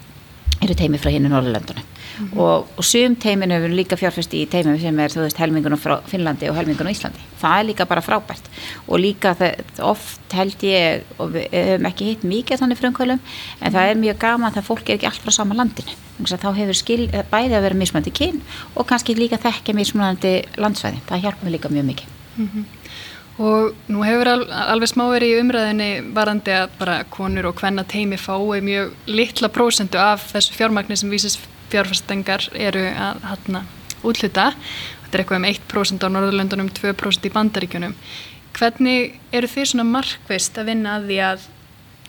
eru 0.64 0.76
teimi 0.76 1.00
frá 1.00 1.12
hinn 1.14 1.28
í 1.28 1.32
Norðurlöndunum. 1.32 1.86
Mm 2.20 2.28
-hmm. 2.28 2.40
og, 2.40 2.68
og 2.78 2.84
sum 2.84 3.16
teiminu 3.16 3.56
hefur 3.56 3.76
líka 3.76 3.96
fjárfesti 3.96 4.42
í 4.44 4.50
teiminu 4.50 4.80
sem 4.80 5.00
er 5.00 5.14
þú 5.14 5.22
veist 5.24 5.38
helmingunum 5.40 5.80
frá 5.80 6.02
Finnlandi 6.08 6.50
og 6.50 6.56
helmingunum 6.56 6.92
Íslandi. 6.92 7.22
Það 7.42 7.60
er 7.60 7.66
líka 7.70 7.86
bara 7.86 8.02
frábært. 8.02 8.50
Og 8.88 9.00
líka 9.00 9.36
það, 9.40 9.64
oft 9.80 10.34
held 10.34 10.64
ég 10.64 11.04
og 11.18 11.32
við 11.34 11.48
hefum 11.52 11.86
ekki 11.86 12.10
hitt 12.10 12.24
mikið 12.24 12.60
þannig 12.60 12.80
frumkvölum 12.82 13.20
en 13.62 13.74
það 13.74 13.90
er 13.90 13.96
mjög 13.96 14.18
gaman 14.20 14.54
að 14.54 14.68
fólk 14.68 14.90
er 14.90 14.96
ekki 14.96 15.08
allt 15.08 15.24
frá 15.24 15.32
sama 15.32 15.56
landinu. 15.56 15.96
Þá 16.20 16.52
hefur 16.56 16.76
skil, 16.76 17.08
bæði 17.32 17.56
að 17.56 17.62
vera 17.62 17.76
mismandi 17.76 18.12
kyn 18.12 18.42
og 18.76 18.88
kannski 18.88 19.16
líka 19.16 19.38
þekkja 19.38 19.74
mismandi 19.74 20.44
landsvæði, 20.58 21.00
það 21.08 21.22
hjálpum 21.24 21.48
við 21.48 21.56
líka 21.56 21.70
mjög 21.70 21.86
mikið. 21.86 22.08
Mm 22.38 22.50
-hmm. 22.54 22.79
Og 23.40 23.76
nú 23.88 24.02
hefur 24.04 24.28
alveg 24.28 24.90
smá 24.92 25.06
verið 25.14 25.32
í 25.32 25.40
umræðinni 25.40 25.90
varandi 26.16 26.52
að 26.52 26.74
bara 26.80 26.98
konur 27.08 27.48
og 27.48 27.62
hvenna 27.62 27.86
teimi 27.88 28.18
fái 28.20 28.60
mjög 28.66 28.92
litla 29.08 29.48
prósendu 29.48 30.00
af 30.02 30.26
þessu 30.34 30.58
fjármagnir 30.58 31.00
sem 31.00 31.12
vísist 31.12 31.46
fjárfæstengar 31.72 32.50
eru 32.58 32.84
að 32.90 33.22
hana, 33.30 33.64
útluta. 34.04 34.50
Þetta 35.06 35.14
er 35.14 35.24
eitthvað 35.24 35.40
um 35.40 35.48
1% 35.50 36.04
á 36.04 36.08
Norðurlöndunum, 36.12 36.74
2% 36.76 37.30
í 37.30 37.34
Bandaríkjunum. 37.34 37.96
Hvernig 38.60 39.16
eru 39.32 39.48
þið 39.48 39.72
svona 39.72 39.88
markvist 39.88 40.60
að 40.60 40.74
vinna 40.74 40.98
að 40.98 41.08
því 41.08 41.22
að 41.30 41.48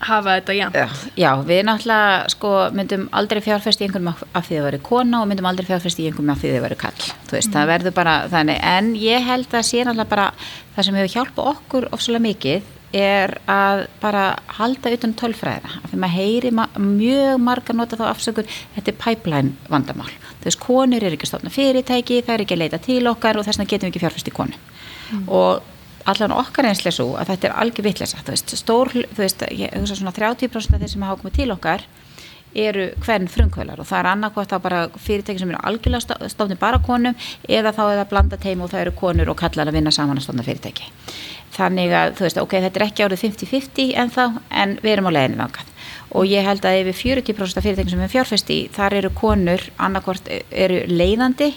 hafa 0.01 0.37
þetta 0.39 0.57
jæmt? 0.57 0.79
Já, 0.79 0.87
já, 1.21 1.31
við 1.47 1.63
náttúrulega 1.69 2.33
sko, 2.33 2.51
myndum 2.77 3.07
aldrei 3.21 3.43
fjárfæst 3.45 3.83
í 3.83 3.87
einhverjum 3.87 4.11
af 4.13 4.25
því 4.25 4.41
að 4.41 4.59
það 4.59 4.67
veri 4.69 4.83
kona 4.89 5.23
og 5.23 5.31
myndum 5.31 5.49
aldrei 5.51 5.69
fjárfæst 5.69 6.01
í 6.01 6.09
einhverjum 6.09 6.35
af 6.35 6.43
því 6.43 6.51
að 6.51 6.57
það 6.57 6.67
veri 6.67 6.81
kall. 6.81 7.07
Þú 7.29 7.37
veist, 7.37 7.51
mm. 7.51 7.57
það 7.57 7.73
verður 7.75 7.97
bara 8.01 8.17
þannig. 8.33 8.61
En 8.73 8.93
ég 9.01 9.31
held 9.31 9.57
að 9.57 9.67
sé 9.69 9.85
náttúrulega 9.85 10.13
bara 10.15 10.29
það 10.75 10.87
sem 10.89 11.01
hefur 11.01 11.15
hjálpað 11.17 11.51
okkur 11.55 11.89
ofsalega 11.97 12.27
mikið 12.29 12.77
er 12.97 13.37
að 13.51 13.85
bara 14.03 14.25
halda 14.59 14.91
utan 14.97 15.13
tölfræðina 15.19 15.77
af 15.79 15.93
því 15.93 15.99
maður 16.03 16.17
heyri 16.17 16.51
ma 16.55 16.67
mjög 16.75 17.43
marga 17.43 17.77
nota 17.77 17.99
þá 17.99 18.07
afsökur, 18.11 18.49
þetta 18.75 18.91
er 18.91 18.99
pipeline 18.99 19.71
vandamál, 19.71 20.11
þú 20.41 20.49
veist, 20.49 20.63
konur 20.63 21.07
er 21.07 21.15
ekki 21.15 21.29
stofna 21.31 21.53
fyrirtæki, 21.55 22.23
það 22.27 22.35
er 22.35 22.45
ekki 22.45 22.57
að 22.57 22.63
leita 22.65 22.81
til 22.83 23.05
okkar 23.11 23.39
og 23.39 23.47
þess 23.47 23.61
vegna 23.61 23.71
getum 23.71 23.87
við 23.87 23.93
ekki 23.93 24.03
fjárfæst 24.03 24.33
í 24.33 24.35
konu 24.35 24.59
mm. 24.59 25.29
og 25.29 25.63
allan 26.09 26.35
okkar 26.37 26.69
einslega 26.71 26.97
svo 26.97 27.15
að 27.21 27.35
þetta 27.35 27.49
er 27.49 27.57
algjör 27.63 27.87
vittlesa, 27.89 28.21
þú 28.25 28.35
veist, 28.35 28.55
stór, 28.61 28.93
þú 28.95 29.21
veist, 29.21 29.43
ég 29.53 29.75
hugsa 29.77 29.99
svona 29.99 30.15
30% 30.17 30.77
af 30.77 30.81
þeir 30.81 30.93
sem 30.95 31.09
hafa 31.09 31.21
komið 31.23 31.37
til 31.41 31.51
okkar 31.57 31.85
eru 32.55 32.89
hvern 33.05 33.29
frumkvölar 33.31 33.79
og 33.79 33.87
það 33.87 34.01
er 34.01 34.09
annarkvæmt 34.11 34.51
þá 34.51 34.63
bara 34.63 34.81
fyrirtæki 34.99 35.39
sem 35.39 35.53
eru 35.53 35.61
algjörlega 35.71 36.31
stofnir 36.33 36.59
bara 36.59 36.81
konum 36.83 37.15
eða 37.47 37.71
þá 37.77 37.83
er 37.85 38.01
það 38.01 38.09
blanda 38.11 38.39
teim 38.43 38.65
og 38.65 38.73
það 38.73 38.87
eru 38.87 38.95
konur 38.99 39.31
og 39.31 39.39
kallar 39.39 39.71
að 39.71 39.79
vinna 39.79 39.93
saman 39.95 40.19
að 40.19 40.27
stofna 40.27 40.47
fyrirtæki. 40.47 40.91
Þannig 41.55 41.95
að 41.95 42.17
þú 42.19 42.27
veist 42.27 42.41
ok, 42.43 42.57
þetta 42.65 42.81
er 42.81 42.87
ekki 42.89 43.07
árið 43.07 43.23
50-50 43.27 43.95
en 44.03 44.11
þá 44.11 44.25
en 44.51 44.77
við 44.83 44.93
erum 44.97 45.11
á 45.11 45.13
leginni 45.15 45.39
vangað 45.39 45.71
og 46.11 46.27
ég 46.27 46.47
held 46.47 46.65
að 46.67 46.81
yfir 46.83 46.99
40% 47.23 47.61
af 47.61 47.67
fyrirtæki 47.67 47.95
sem 47.95 48.05
er 48.05 48.13
fjárfesti 48.13 48.59
þar 48.75 48.97
eru 49.01 49.11
konur 49.15 49.67
annarkvæmt 49.79 50.31
eru 50.51 50.81
leiðandi 50.91 51.51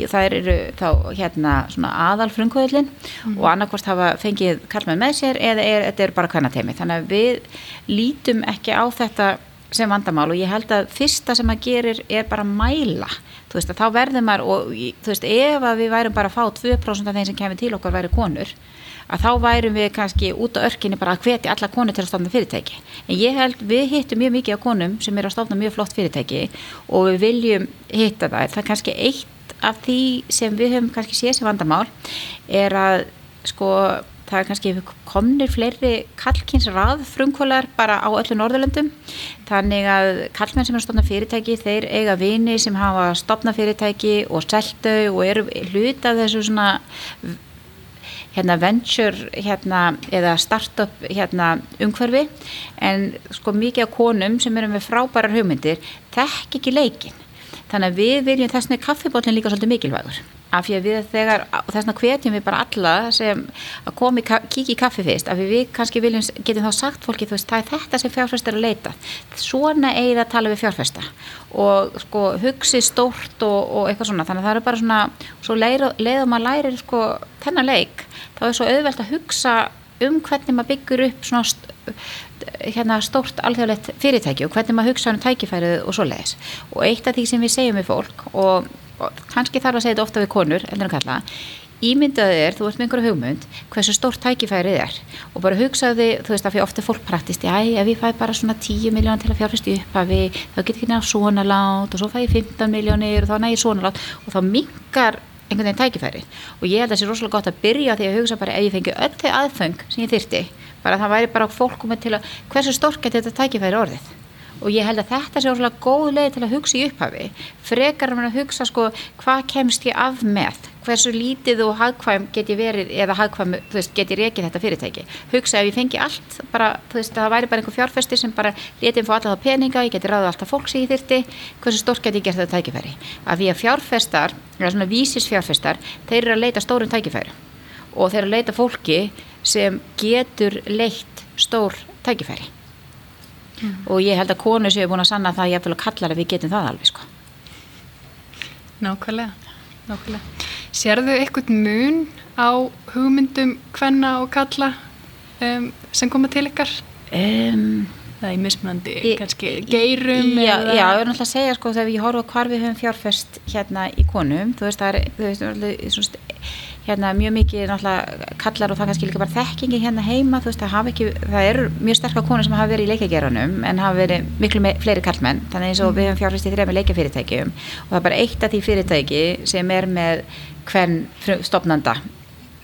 það 0.00 0.26
eru 0.40 0.56
þá 0.80 0.88
hérna 1.18 1.54
svona 1.74 1.92
aðal 2.08 2.30
frumkvölin 2.34 2.88
mm. 2.88 3.36
og 3.36 3.46
annarkvæmt 3.52 3.92
hafa 3.92 4.14
fengið 4.22 4.64
kallmenn 4.72 5.02
með 5.02 5.20
sér 5.20 5.38
eða 5.38 5.66
er, 5.66 5.86
þetta 5.90 6.06
er 6.06 6.16
bara 6.16 6.32
hvernig 6.32 6.56
teimi 6.56 6.76
þannig 6.78 7.04
að 7.04 7.14
við 7.14 7.62
lítum 7.90 8.42
ekki 8.50 8.74
á 8.74 8.84
þetta 8.90 9.30
sem 9.74 9.90
vandamál 9.90 10.30
og 10.32 10.38
ég 10.38 10.50
held 10.50 10.70
að 10.74 10.90
fyrsta 10.94 11.36
sem 11.36 11.46
maður 11.46 11.62
gerir 11.66 12.02
er 12.10 12.26
bara 12.28 12.42
að 12.42 12.54
mæla. 12.58 13.08
Þú 13.50 13.58
veist 13.58 13.72
að 13.72 13.80
þá 13.80 13.86
verður 13.94 14.24
maður 14.26 14.44
og 14.46 14.72
þú 14.74 15.12
veist 15.12 15.26
ef 15.26 15.66
að 15.70 15.82
við 15.82 15.92
værum 15.94 16.16
bara 16.16 16.30
að 16.30 16.36
fá 16.36 16.44
2% 16.58 17.10
af 17.10 17.18
þeim 17.18 17.28
sem 17.28 17.38
kemur 17.38 17.60
til 17.60 17.74
okkar 17.76 17.94
væri 17.94 18.10
konur 18.14 18.54
að 19.10 19.24
þá 19.24 19.30
værum 19.42 19.76
við 19.78 19.88
kannski 19.96 20.30
út 20.32 20.58
á 20.58 20.66
örkinni 20.68 20.98
bara 21.00 21.16
að 21.16 21.26
hvetja 21.26 21.54
alla 21.54 21.70
konur 21.72 21.96
til 21.96 22.04
að 22.04 22.10
stofna 22.12 22.32
fyrirtæki. 22.32 22.78
En 23.08 23.18
ég 23.18 23.38
held 23.38 23.64
við 23.72 23.88
hittum 23.94 24.22
mjög 24.22 24.36
mikið 24.38 24.60
á 24.60 24.64
konum 24.64 24.96
sem 25.02 25.18
er 25.18 25.28
að 25.28 25.34
stofna 25.36 25.58
mjög 25.58 25.76
flott 25.78 25.96
fyrirtæki 25.96 26.46
og 26.88 27.10
við 27.10 27.20
viljum 27.24 27.66
hitta 27.88 28.30
það 28.30 28.54
það 28.54 28.62
er 28.62 28.70
kannski 28.70 28.96
eitt 29.08 29.56
af 29.66 29.82
því 29.84 30.00
sem 30.32 30.54
við 30.56 30.76
höfum 30.76 30.94
kannski 30.94 31.18
séð 31.18 31.40
sem 31.40 31.48
vandamál 31.48 31.84
er 32.48 32.76
að 32.76 33.04
sko 33.48 33.72
það 34.30 34.38
er 34.38 34.46
kannski 34.46 34.72
komnir 35.08 35.50
fleiri 35.50 35.92
kallkins 36.20 36.68
rað 36.70 37.02
frumkvölar 37.08 37.66
bara 37.76 37.98
á 37.98 38.08
öllu 38.08 38.36
Norðurlöndum. 38.38 38.92
Þannig 39.48 39.88
að 39.90 40.10
kallmenn 40.36 40.68
sem 40.68 40.78
er 40.78 40.84
stofna 40.84 41.04
fyrirtæki 41.06 41.58
þeir 41.58 41.88
eiga 41.90 42.16
vini 42.20 42.54
sem 42.62 42.78
hafa 42.78 43.10
stofna 43.18 43.54
fyrirtæki 43.56 44.28
og 44.30 44.46
seltu 44.46 44.94
og 45.10 45.24
eru 45.26 45.48
hluta 45.72 46.14
þessu 46.18 46.44
svona 46.46 46.68
hérna 48.34 48.58
venture 48.60 49.30
hérna 49.34 49.80
eða 50.10 50.36
startup 50.38 51.06
hérna 51.08 51.56
umhverfi. 51.82 52.26
En 52.78 53.10
sko 53.34 53.54
mikið 53.56 53.86
af 53.86 53.96
konum 53.96 54.38
sem 54.42 54.56
eru 54.56 54.70
með 54.70 54.86
frábærar 54.86 55.34
hugmyndir 55.34 55.80
þekk 56.14 56.60
ekki 56.60 56.74
leikin 56.74 57.16
þannig 57.70 57.90
að 57.90 57.98
við 58.02 58.20
viljum 58.26 58.52
þessni 58.52 58.78
kaffibótlinn 58.82 59.36
líka 59.36 59.50
svolítið 59.52 59.74
mikilvægur 59.74 60.22
af 60.50 60.66
því 60.66 60.76
að 60.76 60.86
við 60.88 61.08
þegar, 61.12 61.44
þess 61.68 61.78
vegna 61.78 61.94
hvetjum 62.00 62.36
við 62.36 62.44
bara 62.46 62.62
alla 62.64 62.94
sem 63.14 63.42
að 63.86 63.96
komi 64.00 64.24
kíkja 64.26 64.74
í 64.74 64.78
kaffi 64.78 65.04
fyrst, 65.06 65.30
af 65.30 65.38
því 65.38 65.48
við 65.50 65.64
kannski 65.76 66.02
viljum 66.02 66.24
getum 66.44 66.66
þá 66.66 66.72
sagt 66.76 67.06
fólki, 67.06 67.28
þú 67.28 67.36
veist, 67.36 67.48
það 67.50 67.62
er 67.62 67.68
þetta 67.70 68.02
sem 68.02 68.14
fjárfæst 68.14 68.50
er 68.50 68.58
að 68.58 68.66
leita, 68.66 68.94
svona 69.38 69.94
eigið 69.96 70.22
að 70.24 70.32
tala 70.34 70.52
við 70.52 70.62
fjárfæsta 70.64 71.06
og 71.50 71.98
sko 72.04 72.24
hugsi 72.42 72.82
stórt 72.84 73.42
og, 73.46 73.60
og 73.74 73.90
eitthvað 73.90 74.12
svona. 74.12 74.26
Þannig 74.28 74.44
að 74.44 74.48
það 74.48 74.54
eru 74.54 74.64
bara 74.68 74.80
svona, 74.82 75.00
svo 75.42 75.56
leiðum 75.58 76.36
að 76.36 76.46
læri 76.46 76.74
sko 76.78 77.04
þennan 77.42 77.70
leik 77.70 78.04
þá 78.38 78.42
er 78.48 78.56
svo 78.56 78.68
auðvelt 78.70 79.02
að 79.02 79.14
hugsa 79.14 79.54
um 80.00 80.20
hvernig 80.24 80.56
maður 80.56 80.70
byggur 80.74 81.06
upp 81.08 81.26
svona 81.28 81.96
hérna 82.64 83.00
stórt 83.04 83.40
alþjóðlegt 83.44 83.90
fyrirtæki 84.00 84.46
og 84.46 84.54
hvernig 84.54 84.76
maður 84.76 84.94
hugsa 84.94 85.12
um 85.12 85.20
tækifærið 85.20 85.82
og 85.84 85.96
svo 85.96 86.06
leiðis 86.08 86.36
og 86.72 86.84
eitt 86.86 87.08
af 87.08 87.16
því 87.16 87.26
sem 87.28 87.44
við 87.44 87.54
segjum 87.56 87.80
við 87.80 87.90
fólk 87.90 88.24
og 88.32 88.70
kannski 89.32 89.62
þarf 89.62 89.80
að 89.80 89.86
segja 89.86 89.96
þetta 89.96 90.06
ofta 90.06 90.22
við 90.24 90.30
konur 90.34 90.66
en 90.68 90.86
kalla, 90.90 91.22
ímyndaðu 91.80 92.36
þér, 92.36 92.56
þú 92.58 92.66
ert 92.68 92.78
með 92.78 92.84
einhverju 92.86 93.10
hugmynd 93.10 93.44
hversu 93.72 93.94
stórt 93.96 94.20
tækifærið 94.20 94.76
er. 94.82 94.98
Og 95.32 95.40
bara 95.44 95.56
hugsaðu 95.56 95.96
þið, 95.96 96.12
þú 96.26 96.34
veist 96.34 96.48
að 96.48 96.54
fyrir 96.56 96.66
ofta 96.66 96.84
fólk 96.84 97.06
praktist 97.08 97.46
já, 97.46 97.54
ef 97.56 97.88
ég 97.88 98.00
fæ 98.00 98.10
bara 98.20 98.36
svona 98.36 98.56
10 98.60 98.92
miljón 98.92 99.22
til 99.22 99.32
að 99.32 99.40
fjárfæstu 99.40 99.78
upp 99.78 99.96
af 99.96 100.10
því, 100.10 100.20
þá 100.52 100.60
getur 100.60 100.76
ekki 100.76 100.90
náttúrulega 100.90 101.10
svona 101.14 101.46
lát 101.48 101.96
og 101.96 102.02
svo 102.02 102.10
fæ 102.12 102.20
ég 102.26 102.36
15 102.36 102.68
miljónir 102.74 103.24
og 103.24 103.32
þá 103.32 103.36
næ 103.40 103.48
ég 103.54 103.62
svona 103.64 103.88
lát 103.88 104.04
og 104.26 104.34
þá 104.34 104.40
mingar 104.44 105.20
einhvern 105.50 105.66
veginn 105.66 105.80
tækifæri 105.80 106.22
og 106.60 106.68
ég 106.68 106.84
held 106.84 106.92
að 106.92 106.94
það 106.94 107.00
sé 107.00 107.08
rosalega 107.08 107.36
gott 107.36 107.50
að 107.50 107.60
byrja 107.64 107.96
því 107.98 108.06
að 108.06 108.16
hugsa 108.20 108.38
bara 108.38 108.54
ef 108.54 108.66
ég 108.68 108.74
fengi 108.76 108.94
öll 108.94 109.16
þau 109.18 109.30
aðfeng 109.40 109.84
sem 109.88 110.04
ég 110.04 110.12
þyrti 110.12 110.42
bara 110.84 111.00
það 111.00 111.14
væri 111.16 111.32
bara 111.34 111.50
fólk 111.50 111.78
komið 111.80 112.04
til 112.04 112.16
að 112.16 112.32
hversu 112.52 112.74
stórt 112.76 113.02
getur 113.02 113.24
þetta 113.24 113.38
tækifæri 113.42 113.80
orðið 113.80 114.19
og 114.60 114.72
ég 114.72 114.86
held 114.86 115.00
að 115.02 115.12
þetta 115.14 115.42
sé 115.42 115.50
óslulega 115.50 115.80
góð 115.82 116.10
leið 116.16 116.34
til 116.34 116.42
að 116.44 116.52
hugsa 116.54 116.76
í 116.78 116.82
upphafi. 116.88 117.28
Frekar 117.70 118.12
að 118.14 118.36
hugsa 118.36 118.66
sko 118.68 118.90
hvað 119.22 119.46
kemst 119.52 119.86
ég 119.88 119.96
af 119.96 120.22
með? 120.24 120.68
Hversu 120.84 121.12
lítið 121.12 121.60
og 121.66 121.74
hagkvæm 121.76 122.28
get 122.32 122.48
ég 122.52 122.58
verið 122.60 122.92
eða 123.04 123.16
hagkvæm, 123.18 123.56
þú 123.68 123.78
veist, 123.78 123.92
get 123.96 124.12
ég 124.12 124.20
reikið 124.20 124.46
þetta 124.48 124.62
fyrirtæki? 124.64 125.04
Hugsa 125.32 125.60
ef 125.60 125.68
ég 125.68 125.76
fengi 125.76 126.00
allt 126.00 126.38
bara, 126.52 126.70
þú 126.88 127.00
veist, 127.00 127.12
það 127.16 127.34
væri 127.34 127.50
bara 127.50 127.62
einhver 127.62 127.76
fjárfesti 127.76 128.18
sem 128.20 128.32
bara 128.36 128.54
letið 128.80 129.08
fór 129.08 129.18
alltaf 129.18 129.42
peninga, 129.44 129.84
ég 129.84 129.92
geti 129.92 130.08
ráðið 130.08 130.30
alltaf 130.32 130.52
fólks 130.54 130.76
í 130.80 130.86
þyrti, 130.90 131.20
hversu 131.60 131.82
stórt 131.82 132.04
get 132.04 132.16
ég 132.16 132.24
gert 132.24 132.40
þetta 132.40 132.56
tækifæri? 132.56 132.94
Af 133.26 133.40
því 133.40 133.50
að 133.52 133.60
fjárfestar, 133.60 134.36
eða 134.58 134.72
svona 134.72 134.88
vísisfjárfestar 134.90 135.82
þeir 136.08 136.22
eru 136.22 136.36
að 136.38 136.44
leita 136.46 136.64
stórum 136.64 136.92
tækifæri 136.92 137.36
og 137.96 138.12
þeir 138.12 138.22
eru 138.22 138.30
að 138.30 138.36
leita 138.38 138.56
fólki 138.56 139.00
sem 139.42 139.80
getur 140.00 140.60
leitt 140.70 141.26
stór 141.40 141.76
tækifæri 142.06 142.59
mm. 143.60 143.76
og 143.86 144.02
ég 144.04 144.18
held 144.18 144.32
að 144.32 144.42
konu 144.42 144.72
séu 144.72 144.88
búin 144.90 145.04
að 145.04 145.10
sanna 145.12 145.34
það 145.36 145.52
ég 145.52 145.60
eftir 145.60 145.76
að 145.76 145.82
kalla 145.84 146.10
að 146.10 146.20
við 146.20 146.30
getum 146.34 146.52
það 146.54 146.68
alveg 146.72 146.90
sko. 146.90 147.06
Nákvæmlega, 148.80 149.54
nákvæmlega. 149.90 150.48
Serðu 150.80 151.16
eitthvað 151.18 151.52
mun 151.52 152.02
á 152.40 152.50
hugmyndum 152.94 153.56
hvenna 153.76 154.18
og 154.22 154.30
kalla 154.32 154.72
um, 155.42 155.70
sem 155.92 156.12
koma 156.12 156.30
til 156.32 156.46
ykkar? 156.48 156.72
Um, 157.10 157.88
það 158.20 158.32
er 158.32 158.40
mismunandi, 158.44 158.96
kannski 159.18 159.52
geirum 159.68 160.34
Já, 160.38 160.54
eða... 160.54 160.74
já 160.76 160.84
ég 160.84 161.02
er 161.02 161.08
náttúrulega 161.08 161.26
að 161.26 161.32
segja 161.32 161.54
sko 161.58 161.72
þegar 161.76 161.92
ég 161.94 162.04
horfa 162.04 162.26
hvar 162.32 162.50
við 162.52 162.64
höfum 162.64 162.80
fjárfest 162.80 163.40
hérna 163.50 163.86
í 163.90 164.06
konum, 164.08 164.52
þú 164.56 164.68
veist 164.68 164.82
það 164.82 165.00
er, 165.00 165.12
þú 165.16 165.26
veist, 165.26 165.96
svona 165.96 166.20
hérna 166.86 167.12
mjög 167.16 167.34
mikið 167.36 167.66
náttúrulega 167.70 168.36
kallar 168.40 168.72
og 168.72 168.78
það 168.78 168.90
kannski 168.90 169.08
líka 169.08 169.22
bara 169.22 169.34
þekkingi 169.34 169.80
hérna 169.82 170.04
heima 170.06 170.40
þú 170.40 170.50
veist 170.50 170.62
það 170.62 170.74
hafa 170.74 170.92
ekki, 170.94 171.08
það 171.24 171.48
eru 171.48 171.66
mjög 171.80 171.98
sterkar 172.00 172.28
konur 172.28 172.46
sem 172.46 172.56
hafa 172.56 172.72
verið 172.72 172.86
í 172.86 172.92
leikageranum 172.94 173.58
en 173.68 173.82
hafa 173.82 174.00
verið 174.00 174.30
miklu 174.42 174.62
með, 174.64 174.80
fleiri 174.84 175.04
kallmenn, 175.04 175.42
þannig 175.52 175.74
eins 175.74 175.82
og 175.84 175.92
við 175.98 176.10
höfum 176.10 176.22
fjárfæst 176.22 176.48
í 176.48 176.54
þrejum 176.54 176.76
leikafyrirtækjum 176.78 177.52
og 177.56 177.90
það 177.90 178.00
er 178.00 178.06
bara 178.08 178.22
eitt 178.22 178.46
af 178.46 178.54
því 178.54 178.62
fyrirtæki 178.68 179.26
sem 179.52 179.76
er 179.76 179.90
með 179.90 180.24
hvern 180.70 181.04
stopnanda 181.44 182.00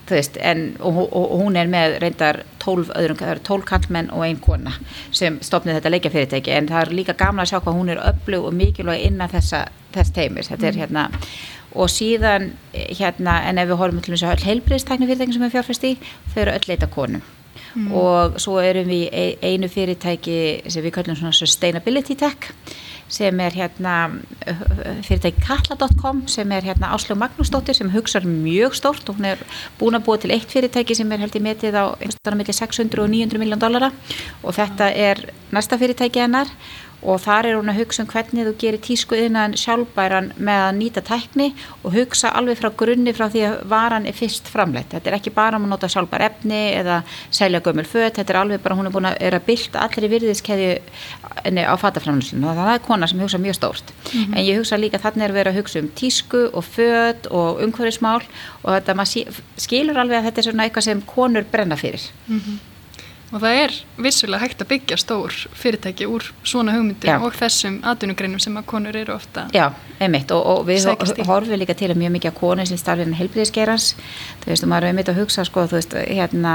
þú 0.06 0.14
veist, 0.14 0.36
en, 0.38 0.68
og, 0.80 0.98
og, 1.04 1.24
og 1.34 1.40
hún 1.42 1.56
er 1.58 1.70
með 1.70 1.96
reyndar 2.02 2.42
tólf 2.62 2.90
öðrum, 2.94 3.18
það 3.18 3.32
eru 3.32 3.44
tólf 3.46 3.66
kallmenn 3.68 4.10
og 4.14 4.24
einn 4.26 4.38
kona 4.42 4.74
sem 5.14 5.40
stopnið 5.44 5.80
þetta 5.80 5.92
leikafyrirtæki. 5.94 6.54
En 6.54 6.70
það 6.70 6.82
er 6.84 6.94
líka 7.00 7.16
gamla 7.18 7.46
að 7.46 7.52
sjá 7.52 7.58
hvað 7.58 7.78
hún 7.80 7.92
er 7.94 8.02
öflug 8.12 8.48
og 8.48 8.56
mikilvæg 8.56 9.06
innan 9.08 9.32
þessa, 9.32 9.66
þess 9.96 10.14
teimis, 10.16 10.50
þetta 10.52 10.70
er 10.70 10.78
mm. 10.78 10.84
hérna 10.84 11.08
og 11.76 11.92
síðan 11.92 12.50
hérna 12.72 13.40
en 13.46 13.60
ef 13.62 13.70
við 13.70 13.80
horfum 13.80 14.02
til 14.04 14.16
þess 14.16 14.26
að 14.26 14.36
öll 14.36 14.50
heilbreyðstakni 14.50 15.08
fyrirtækin 15.08 15.36
sem 15.36 15.46
er 15.46 15.54
fjárfæst 15.54 15.88
í, 15.88 15.96
þau 16.32 16.40
eru 16.44 16.56
öll 16.56 16.70
leita 16.72 16.90
konum. 16.92 17.24
Mm. 17.76 17.90
og 17.92 18.38
svo 18.40 18.56
erum 18.64 18.88
við 18.88 19.36
einu 19.44 19.68
fyrirtæki 19.68 20.36
sem 20.72 20.84
við 20.84 20.94
kallum 20.96 21.16
svona 21.18 21.36
sustainability 21.36 22.14
tech 22.16 22.48
sem 23.12 23.40
er 23.40 23.54
hérna 23.54 23.96
fyrirtæki 25.06 25.42
kalla.com 25.44 26.24
sem 26.30 26.52
er 26.52 26.64
hérna 26.66 26.90
Áslug 26.94 27.18
Magnúsdóttir 27.20 27.76
sem 27.76 27.90
hugsaður 27.92 28.32
mjög 28.32 28.74
stórt. 28.74 29.08
Og 29.08 29.18
hún 29.18 29.28
er 29.30 29.44
búin 29.78 29.98
að 29.98 30.06
búa 30.08 30.18
til 30.18 30.32
eitt 30.34 30.50
fyrirtæki 30.50 30.96
sem 30.98 31.12
er 31.12 31.22
held 31.22 31.36
í 31.38 31.44
metið 31.44 31.78
á 31.78 31.84
einhverstana 31.94 32.40
millir 32.40 32.58
600 32.58 33.04
og 33.04 33.12
900 33.12 33.42
miljón 33.42 33.62
dollara. 33.62 33.92
Og 34.42 34.56
þetta 34.56 34.90
er 34.90 35.22
næsta 35.54 35.78
fyrirtæki 35.78 36.24
hennar 36.24 36.50
og 37.06 37.20
þar 37.22 37.48
er 37.48 37.56
hún 37.58 37.70
að 37.70 37.80
hugsa 37.80 38.02
um 38.02 38.08
hvernig 38.10 38.48
þú 38.48 38.54
gerir 38.60 38.82
tísku 38.82 39.18
innan 39.18 39.54
sjálfbæran 39.58 40.32
með 40.36 40.62
að 40.64 40.78
nýta 40.80 41.02
tækni 41.06 41.48
og 41.84 41.94
hugsa 41.94 42.32
alveg 42.34 42.58
frá 42.58 42.70
grunni 42.82 43.14
frá 43.16 43.28
því 43.30 43.44
að 43.46 43.56
varan 43.70 44.08
er 44.10 44.16
fyrst 44.16 44.50
framleitt. 44.50 44.90
Þetta 44.94 45.12
er 45.12 45.18
ekki 45.20 45.32
bara 45.36 45.60
um 45.60 45.68
að 45.68 45.74
nota 45.74 45.90
sjálfbær 45.92 46.26
efni 46.26 46.60
eða 46.74 47.00
selja 47.30 47.62
gömul 47.62 47.86
föt, 47.86 48.18
þetta 48.18 48.34
er 48.34 48.40
alveg 48.42 48.62
bara 48.64 48.78
hún 48.78 48.90
er 48.90 48.94
búin 48.96 49.10
að, 49.12 49.18
er 49.28 49.38
að 49.38 49.46
bylta 49.46 49.86
allir 49.86 50.08
í 50.08 50.12
virðiskeði 50.16 50.70
á 51.46 51.74
fataframleyslinu 51.78 52.50
og 52.50 52.58
það 52.58 52.72
er 52.74 52.84
kona 52.86 53.10
sem 53.10 53.22
hugsa 53.22 53.42
mjög 53.42 53.58
stórt. 53.60 53.92
Mm 54.12 54.24
-hmm. 54.24 54.36
En 54.36 54.44
ég 54.44 54.58
hugsa 54.58 54.76
líka 54.76 54.98
þannig 54.98 55.24
er 55.24 55.36
verið 55.38 55.52
að 55.52 55.58
hugsa 55.60 55.78
um 55.80 55.90
tísku 55.94 56.50
og 56.52 56.64
föt 56.64 57.26
og 57.30 57.62
umhverfismál 57.62 58.22
og 58.62 58.70
þetta 58.74 58.94
maður 58.94 59.42
skilur 59.56 59.98
alveg 59.98 60.18
að 60.18 60.24
þetta 60.24 60.40
er 60.40 60.44
svona 60.44 60.64
eitthvað 60.64 60.88
sem 60.88 61.02
konur 61.02 61.44
brenna 61.44 61.76
fyrir. 61.76 62.02
Mm 62.28 62.40
-hmm. 62.40 62.75
Og 63.34 63.42
það 63.42 63.56
er 63.58 63.72
vissulega 63.98 64.44
hægt 64.44 64.60
að 64.62 64.68
byggja 64.70 64.96
stór 65.02 65.34
fyrirtæki 65.58 66.06
úr 66.06 66.28
svona 66.46 66.76
hugmyndum 66.76 67.10
Já. 67.10 67.16
og 67.18 67.34
þessum 67.34 67.80
atvinnugreinum 67.90 68.42
sem 68.42 68.54
að 68.60 68.68
konur 68.70 68.98
eru 68.98 69.16
ofta 69.16 69.48
Já, 69.54 69.72
einmitt. 69.98 70.30
Og, 70.30 70.44
og 70.46 70.68
við 70.68 70.86
horfum 71.26 71.58
líka 71.58 71.74
til 71.74 71.90
að 71.90 71.98
mjög 72.04 72.14
mikið 72.16 72.30
að 72.30 72.38
konur 72.38 72.70
sem 72.70 72.78
starfir 72.78 73.08
en 73.08 73.16
heilbríðisgerans 73.18 73.88
þú 74.44 74.52
veist, 74.52 74.62
og 74.62 74.70
maður 74.70 74.86
er 74.86 74.94
einmitt 74.94 75.10
að 75.10 75.18
hugsa 75.24 75.46
sko, 75.48 75.66
þú 75.66 75.78
veist, 75.80 75.96
hérna 76.06 76.54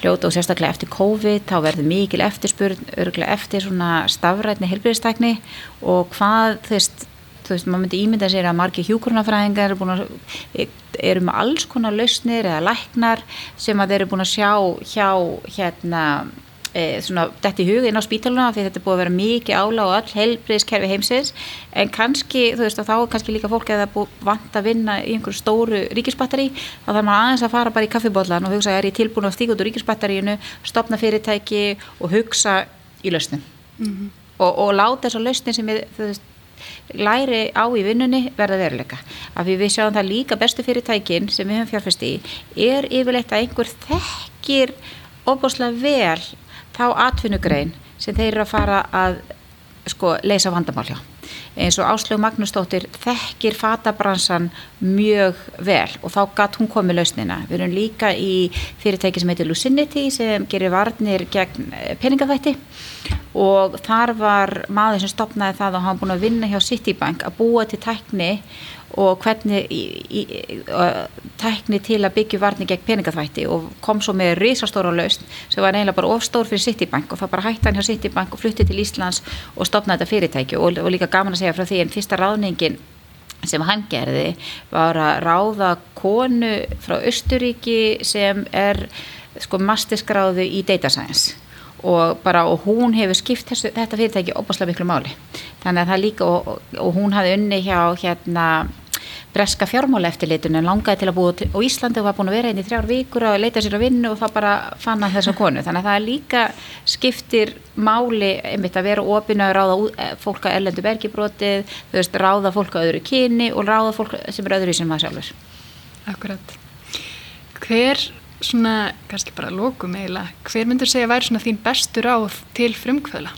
hljóta 0.00 0.30
og 0.30 0.36
sérstaklega 0.36 0.72
eftir 0.78 0.92
COVID 0.96 1.44
þá 1.48 1.56
verður 1.68 1.90
mikil 1.92 2.24
eftirspurn, 2.24 2.88
örgulega 2.96 3.36
eftir 3.36 3.64
svona 3.64 3.90
stafrætni 4.12 4.72
heilbríðistækni 4.72 5.34
og 5.84 6.08
hvað, 6.16 6.56
þú 6.64 6.76
veist 6.78 7.06
þú 7.46 7.54
veist, 7.54 7.68
maður 7.70 7.84
myndi 7.84 8.02
ímynda 8.04 8.30
sér 8.32 8.48
að 8.50 8.58
margi 8.60 8.86
hjúkurnafræðingar 8.86 9.70
eru 9.70 9.78
búin 9.80 9.94
að 9.94 10.02
eru 10.96 11.22
með 11.26 11.38
alls 11.42 11.68
konar 11.70 11.94
lausnir 11.94 12.48
eða 12.48 12.64
læknar 12.70 13.22
sem 13.60 13.78
að 13.80 13.92
þeir 13.92 14.00
eru 14.00 14.10
búin 14.12 14.24
að 14.24 14.32
sjá 14.32 14.50
hjá 14.92 15.08
hérna 15.56 16.02
e, 16.76 17.00
svona 17.04 17.26
dætt 17.42 17.60
í 17.62 17.66
hug 17.68 17.86
inn 17.88 17.98
á 17.98 18.02
spítaluna 18.04 18.48
því 18.54 18.66
þetta 18.66 18.80
er 18.80 18.84
búið 18.84 18.96
að 18.96 19.02
vera 19.02 19.14
mikið 19.16 19.60
ála 19.60 19.86
og 19.86 19.94
all 19.96 20.12
heilbreyðskerfi 20.12 20.90
heimsins 20.90 21.32
en 21.72 21.92
kannski, 21.92 22.44
þú 22.56 22.66
veist, 22.66 22.82
þá 22.82 22.94
er 22.96 23.08
kannski 23.14 23.34
líka 23.36 23.50
fólk 23.52 23.70
að 23.70 23.82
það 23.82 23.86
er 23.86 23.94
búið 23.94 24.20
vant 24.28 24.60
að 24.60 24.68
vinna 24.70 24.98
í 25.02 25.16
einhverju 25.16 25.40
stóru 25.40 25.82
ríkisbatteri, 25.96 26.48
þá 26.84 26.90
þarf 26.92 27.08
maður 27.08 27.24
aðeins 27.24 27.46
að 27.46 27.56
fara 27.56 27.74
bara 27.76 27.88
í 27.88 27.92
kaffibotlan 27.92 28.48
og 28.48 28.56
hugsa, 28.56 28.76
er 28.76 28.88
ég 28.90 28.96
tilbúin 28.96 29.28
að 29.28 29.36
stíka 29.38 29.56
út 29.56 29.64
úr 29.64 29.70
ríkisbatteríinu, 29.70 30.38
stopna 30.66 31.00
fyrirtæki 31.00 31.66
og 32.00 32.12
hugsa 32.12 32.62
í 33.04 33.12
lausnum 33.14 33.42
mm 33.78 33.92
-hmm. 33.92 34.08
og, 34.38 34.58
og 34.66 34.74
láta 34.74 35.08
þess 35.08 36.20
læri 36.94 37.42
á 37.52 37.64
í 37.66 37.82
vinnunni 37.86 38.32
verða 38.36 38.60
veruleika. 38.60 39.00
Af 39.34 39.46
því 39.46 39.56
við 39.62 39.74
sjáum 39.76 39.96
það 39.96 40.10
líka 40.10 40.38
bestu 40.40 40.64
fyrirtækin 40.66 41.28
sem 41.32 41.48
við 41.48 41.60
höfum 41.60 41.72
fjárfæst 41.72 42.06
í 42.06 42.12
er 42.68 42.88
yfirleitt 42.90 43.32
að 43.32 43.44
einhver 43.44 43.72
þekkir 43.88 44.74
óbúslega 45.26 45.82
vel 45.82 46.22
þá 46.76 46.86
atvinnugrein 47.08 47.74
sem 47.98 48.14
þeir 48.14 48.32
eru 48.32 48.46
að 48.46 48.54
fara 48.54 48.80
að 48.92 49.20
sko 49.90 50.16
leysa 50.26 50.52
vandamál 50.54 50.88
hjá 50.88 50.98
eins 51.56 51.78
og 51.80 51.88
Áslög 51.88 52.20
Magnúsdóttir 52.22 52.86
þekkir 53.02 53.56
fatabransan 53.56 54.50
mjög 54.80 55.40
vel 55.64 55.90
og 56.02 56.12
þá 56.14 56.20
gatt 56.36 56.58
hún 56.60 56.70
komið 56.70 57.00
lausnina. 57.00 57.42
Við 57.48 57.58
erum 57.58 57.76
líka 57.76 58.12
í 58.12 58.50
fyrirtæki 58.82 59.22
sem 59.22 59.32
heitir 59.32 59.48
Lucinity 59.48 60.08
sem 60.14 60.46
gerir 60.50 60.74
varnir 60.74 61.26
gegn 61.32 61.72
eh, 61.72 61.94
peningafætti 62.00 62.56
og 63.36 63.76
þar 63.84 64.14
var 64.16 64.52
maður 64.72 65.04
sem 65.04 65.12
stopnaði 65.12 65.58
það 65.58 65.78
og 65.78 65.84
hann 65.84 65.98
búin 66.00 66.14
að 66.14 66.24
vinna 66.24 66.48
hjá 66.50 66.60
Citibank 66.64 67.24
að 67.26 67.36
búa 67.40 67.66
til 67.68 67.80
tækni 67.82 68.30
og 68.38 68.75
hvernig 68.94 69.66
í, 69.72 69.82
í, 70.08 70.22
tækni 71.40 71.80
til 71.84 72.00
að 72.06 72.14
byggja 72.16 72.40
varni 72.40 72.66
gegn 72.68 72.84
peningaþvætti 72.86 73.46
og 73.50 73.68
kom 73.84 74.00
svo 74.04 74.14
með 74.16 74.36
risastóra 74.40 74.92
laust 74.94 75.24
sem 75.48 75.62
var 75.64 75.74
eiginlega 75.74 75.96
bara 75.98 76.12
ofstór 76.14 76.48
fyrir 76.48 76.64
Citibank 76.64 77.12
og 77.12 77.20
það 77.20 77.32
bara 77.34 77.46
hætti 77.48 77.68
hann 77.68 77.80
hjá 77.80 77.88
Citibank 77.90 78.34
og 78.34 78.40
flutti 78.40 78.66
til 78.66 78.80
Íslands 78.80 79.22
og 79.56 79.68
stopnaði 79.68 80.04
þetta 80.04 80.12
fyrirtæki. 80.12 80.60
Og, 80.60 80.78
og 80.80 80.92
líka 80.92 81.10
gaman 81.10 81.34
að 81.34 81.42
segja 81.42 81.56
frá 81.56 81.66
því 81.68 81.80
en 81.82 81.92
fyrsta 81.92 82.20
ráðningin 82.20 82.78
sem 83.46 83.62
hann 83.68 83.84
gerði 83.90 84.30
var 84.70 84.98
að 84.98 85.18
ráða 85.26 85.72
konu 85.98 86.54
frá 86.82 86.98
Östuríki 87.02 88.04
sem 88.06 88.46
er 88.52 88.86
sko 89.42 89.60
masterskráðu 89.60 90.46
í 90.46 90.62
data 90.66 90.88
science 90.92 91.36
og 91.86 92.22
bara 92.24 92.46
og 92.50 92.64
hún 92.66 92.96
hefur 92.96 93.18
skipt 93.18 93.52
þessu, 93.52 93.70
þetta 93.74 93.98
fyrirtæki 94.00 94.34
opaslega 94.38 94.72
miklu 94.72 94.88
máli. 94.88 95.12
Þannig 95.62 95.84
að 95.84 95.92
það 95.92 96.02
líka 96.02 96.26
og, 96.26 96.50
og 96.82 96.90
hún 96.98 97.14
hafði 97.14 97.36
unni 97.38 97.62
hjá 97.62 97.78
hérna 98.02 98.48
breska 99.36 99.66
fjármála 99.68 100.08
eftirlitun 100.08 100.56
en 100.56 100.64
langaði 100.64 101.02
til 101.02 101.10
að 101.10 101.16
búa 101.18 101.32
á 101.36 101.58
Íslandi 101.60 102.00
og 102.00 102.06
var 102.06 102.14
búin 102.16 102.30
að 102.30 102.36
vera 102.38 102.50
einn 102.50 102.60
í 102.60 102.64
þrjár 102.64 102.86
vikur 102.88 103.26
og 103.28 103.38
leita 103.42 103.60
sér 103.60 103.76
að 103.76 103.84
vinna 103.84 104.12
og 104.12 104.20
þá 104.20 104.26
bara 104.32 104.52
fann 104.80 105.02
hann 105.04 105.12
þessa 105.12 105.34
konu. 105.36 105.64
Þannig 105.66 105.82
að 105.82 105.88
það 105.90 106.06
líka 106.06 106.44
skiptir 106.88 107.52
máli 107.76 108.30
einmitt 108.40 108.78
að 108.80 108.88
vera 108.88 109.04
ofinu 109.16 109.44
að 109.44 109.56
ráða 109.58 109.76
eh, 110.06 110.14
fólk 110.22 110.48
að 110.48 110.56
ellendu 110.56 110.84
bergibrótið 110.86 111.74
þú 111.90 111.98
veist 111.98 112.16
ráða 112.22 112.54
fólk 112.56 112.78
að 112.78 112.88
öðru 112.88 113.02
kyni 113.10 113.50
og 113.52 113.68
ráða 113.68 113.92
fólk 113.98 114.16
sem 114.24 114.48
er 114.48 114.56
öðru 114.56 114.72
í 114.72 114.78
sem 114.80 114.88
maður 114.88 115.10
sjálfur. 115.10 115.32
Akkurat. 116.14 116.56
Hver 117.66 118.06
svona, 118.44 118.92
kannski 119.10 119.34
bara 119.36 119.52
lókum 119.54 119.96
eiginlega, 119.96 120.32
hver 120.46 120.68
myndur 120.68 120.90
segja 120.90 121.08
að 121.08 121.14
væri 121.14 121.28
svona 121.28 121.44
þín 121.44 121.58
bestur 121.64 122.08
ráð 122.08 122.38
til 122.56 122.72
frumkvöla? 122.76 123.32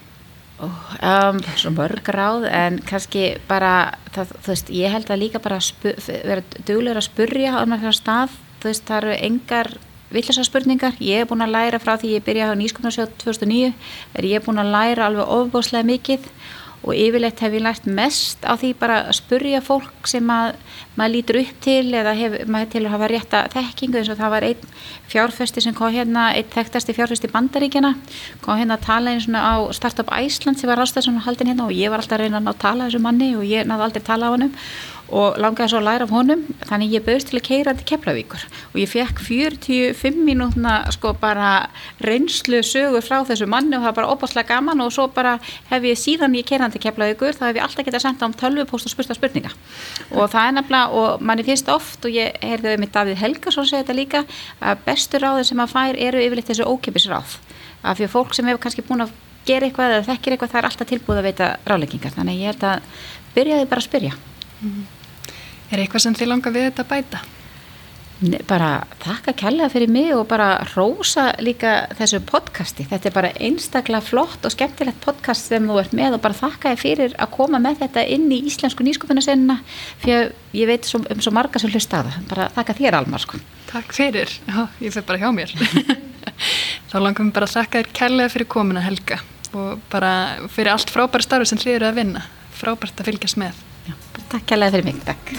Um, 0.58 1.38
svo 1.54 1.70
mörg 1.70 2.08
ráð 2.10 2.48
en 2.50 2.80
kannski 2.82 3.36
bara 3.46 3.94
það, 4.10 4.32
þú 4.42 4.50
veist, 4.50 4.72
ég 4.74 4.90
held 4.90 5.12
að 5.14 5.20
líka 5.22 5.42
bara 5.42 5.60
vera 5.82 6.42
duglegur 6.66 6.98
að 6.98 7.06
spurja 7.06 7.52
á 7.54 7.62
náttúrulega 7.62 7.94
stað, 7.94 8.34
þú 8.58 8.70
veist, 8.72 8.88
það 8.88 8.98
eru 9.04 9.18
engar 9.28 9.70
villasa 10.10 10.44
spurningar, 10.46 10.96
ég 11.04 11.22
er 11.22 11.28
búin 11.28 11.44
að 11.44 11.54
læra 11.54 11.78
frá 11.82 11.94
því 12.00 12.14
ég 12.16 12.24
byrjaði 12.26 12.56
á 12.56 12.60
nýsköpnarsjóð 12.62 13.12
2009 13.22 13.72
er 14.18 14.28
ég 14.28 14.44
búin 14.44 14.60
að 14.62 14.72
læra 14.72 15.06
alveg 15.06 15.34
ofbáslega 15.36 15.86
mikið 15.86 16.30
og 16.86 16.94
yfirleitt 16.94 17.40
hef 17.42 17.54
ég 17.56 17.64
lært 17.64 17.86
mest 17.90 18.44
á 18.46 18.54
því 18.58 18.70
bara 18.78 18.98
að 19.08 19.16
spurja 19.18 19.60
fólk 19.64 20.06
sem 20.08 20.28
að 20.30 20.54
maður 20.98 21.12
lítur 21.14 21.38
upp 21.40 21.60
til 21.64 21.94
eða 21.94 22.12
hef, 22.18 22.36
maður 22.50 22.70
til 22.74 22.82
að 22.84 22.92
hafa 22.94 23.08
rétta 23.12 23.40
þekkingu. 23.54 24.00
Eins 24.00 24.12
og 24.12 24.20
það 24.20 24.34
var 24.34 24.46
einn 24.48 24.68
fjárfesti 25.10 25.64
sem 25.64 25.76
kom 25.76 25.94
hérna, 25.94 26.28
einn 26.36 26.52
þekktasti 26.54 26.94
fjárfesti 26.96 27.30
bandaríkjana, 27.32 27.94
kom 28.44 28.60
hérna 28.60 28.78
að 28.78 28.86
tala 28.86 29.14
einu 29.14 29.24
svona 29.26 29.42
á 29.42 29.54
Startup 29.76 30.12
Iceland 30.14 30.60
sem 30.60 30.70
var 30.70 30.80
rástað 30.82 31.08
sem 31.08 31.18
haldin 31.26 31.50
hérna 31.52 31.66
og 31.66 31.74
ég 31.74 31.90
var 31.90 32.02
alltaf 32.02 32.18
að 32.18 32.26
reyna 32.26 32.40
að 32.40 32.46
ná 32.46 32.54
að 32.54 32.62
tala 32.66 32.88
þessu 32.88 33.02
manni 33.02 33.32
og 33.38 33.46
ég 33.48 33.66
náði 33.66 33.88
aldrei 33.88 34.02
að 34.02 34.10
tala 34.12 34.30
á 34.30 34.34
hannum 34.34 34.54
og 35.08 35.38
langaði 35.40 35.72
svo 35.72 35.78
að 35.80 35.86
læra 35.86 36.06
af 36.06 36.12
honum 36.12 36.42
þannig 36.68 36.94
ég 36.98 37.04
bauðst 37.06 37.30
til 37.30 37.38
að 37.38 37.44
keira 37.46 37.72
til 37.76 37.86
Keflavíkur. 37.88 38.42
Og 38.72 38.76
ég 38.82 38.90
fekk 38.90 39.22
45 39.24 40.18
mínútna 40.26 40.74
sko 40.92 41.14
bara 41.16 41.68
reynslu 42.04 42.60
sögur 42.66 43.04
frá 43.04 43.22
þessu 43.28 43.48
manni 43.48 43.78
og 43.78 43.82
það 43.82 43.88
var 43.88 43.96
bara 44.00 44.10
opaslega 44.12 44.52
gaman. 44.52 44.82
Og 44.84 44.92
svo 44.92 45.06
bara 45.12 45.38
hef 45.70 45.86
ég 45.88 45.96
síðan 45.98 46.36
ég 46.36 46.48
keiraði 46.48 46.76
til 46.76 46.84
Keflavíkur 46.84 47.38
þá 47.38 47.46
hef 47.48 47.60
ég 47.60 47.64
alltaf 47.64 47.88
getað 47.88 48.04
senda 48.04 48.28
um 48.28 48.36
tölvupóst 48.36 48.88
og 48.88 48.92
spursta 48.92 49.16
spurninga. 49.16 49.54
Og 50.12 50.28
það 50.28 50.42
er 50.42 50.58
nefnilega 50.58 51.00
og 51.00 51.24
manni 51.24 51.46
finnst 51.46 51.72
oft 51.72 52.04
og 52.04 52.12
ég 52.12 52.36
heyrði 52.44 52.74
við 52.74 52.84
mitt 52.84 52.92
Davíð 52.92 53.22
Helgarsson 53.22 53.68
segja 53.68 53.86
þetta 53.86 53.96
líka 53.96 54.24
að 54.60 54.84
bestur 54.84 55.24
ráður 55.24 55.48
sem 55.48 55.64
að 55.64 55.72
fær 55.72 56.02
eru 56.08 56.20
yfirleitt 56.20 56.52
þessu 56.52 56.68
ókipis 56.68 57.08
ráð. 57.08 57.38
Af 57.80 57.96
því 57.96 58.08
að 58.08 58.14
fólk 58.14 58.36
sem 58.36 58.48
hefur 58.48 58.60
kannski 58.66 58.84
búin 58.84 59.06
að 59.06 59.16
gera 59.48 59.68
eitthvað 59.68 59.96
eða 59.96 60.08
þekkir 60.10 60.34
eitthvað 60.34 60.52
það 60.52 60.60
er 60.60 60.68
alltaf 60.68 60.90
tilbúið 60.92 61.22
að 61.22 61.28
veita 61.30 61.50
ráleggingar 61.64 62.14
þannig 62.16 62.42
ég 62.42 62.52
held 62.52 62.68
að 62.68 63.04
byrjaði 63.36 63.68
bara 63.70 63.84
að 63.84 63.88
spyrja. 63.88 64.14
Mm 64.58 64.70
-hmm. 64.70 64.97
Er 65.68 65.82
eitthvað 65.82 66.06
sem 66.06 66.16
þið 66.16 66.32
langar 66.32 66.54
við 66.54 66.70
þetta 66.70 66.84
að 66.86 66.94
bæta? 66.94 67.24
Nei, 68.18 68.40
bara 68.50 68.80
þakka 68.98 69.32
kærlega 69.38 69.70
fyrir 69.70 69.90
mig 69.94 70.08
og 70.10 70.24
bara 70.26 70.64
rósa 70.72 71.28
líka 71.38 71.84
þessu 71.94 72.18
podcasti. 72.26 72.82
Þetta 72.90 73.06
er 73.06 73.14
bara 73.14 73.30
einstaklega 73.38 74.02
flott 74.02 74.42
og 74.42 74.50
skemmtilegt 74.50 74.98
podcast 75.04 75.46
sem 75.52 75.68
þú 75.70 75.76
ert 75.78 75.94
með 75.94 76.16
og 76.16 76.24
bara 76.24 76.34
þakka 76.34 76.72
þið 76.72 76.82
fyrir 76.82 77.14
að 77.14 77.30
koma 77.36 77.60
með 77.62 77.84
þetta 77.84 78.04
inn 78.16 78.26
í 78.34 78.40
íslensku 78.50 78.82
nýsköpunarsenna 78.88 79.60
fyrir 80.02 80.32
ég 80.56 80.66
veit 80.72 80.88
svo, 80.88 81.04
um 81.06 81.22
svo 81.22 81.34
marga 81.36 81.62
sem 81.62 81.70
hlust 81.70 81.94
að 81.94 82.10
það. 82.10 82.26
Bara 82.32 82.48
þakka 82.58 82.78
þér 82.80 82.98
Almar 82.98 83.22
sko. 83.22 83.38
Takk 83.70 83.94
fyrir. 83.94 84.34
Já, 84.50 84.66
ég 84.82 84.96
fyrir 84.96 85.08
bara 85.12 85.22
hjá 85.22 85.30
mér. 85.38 85.54
Þá 86.90 86.98
langar 86.98 87.22
við 87.22 87.32
bara 87.38 87.46
að 87.52 87.56
þakka 87.60 87.84
þér 87.84 87.94
kærlega 88.02 88.34
fyrir 88.34 88.50
komuna 88.56 88.82
Helga 88.82 89.22
og 89.54 89.78
bara 89.94 90.12
fyrir 90.50 90.74
allt 90.74 90.90
frábæri 90.90 91.24
starfi 91.24 91.52
sem 91.52 91.62
þið 91.62 91.78
eru 91.78 91.92
að 91.92 92.02
vinna. 92.02 92.26
Frábært 92.58 92.98
að 92.98 93.12
fylgjast 93.12 93.38
með. 93.38 93.67
Takk 94.28 94.44
kærlega 94.50 94.76
fyrir 94.76 94.90
mig. 94.90 95.00
Takk. 95.08 95.38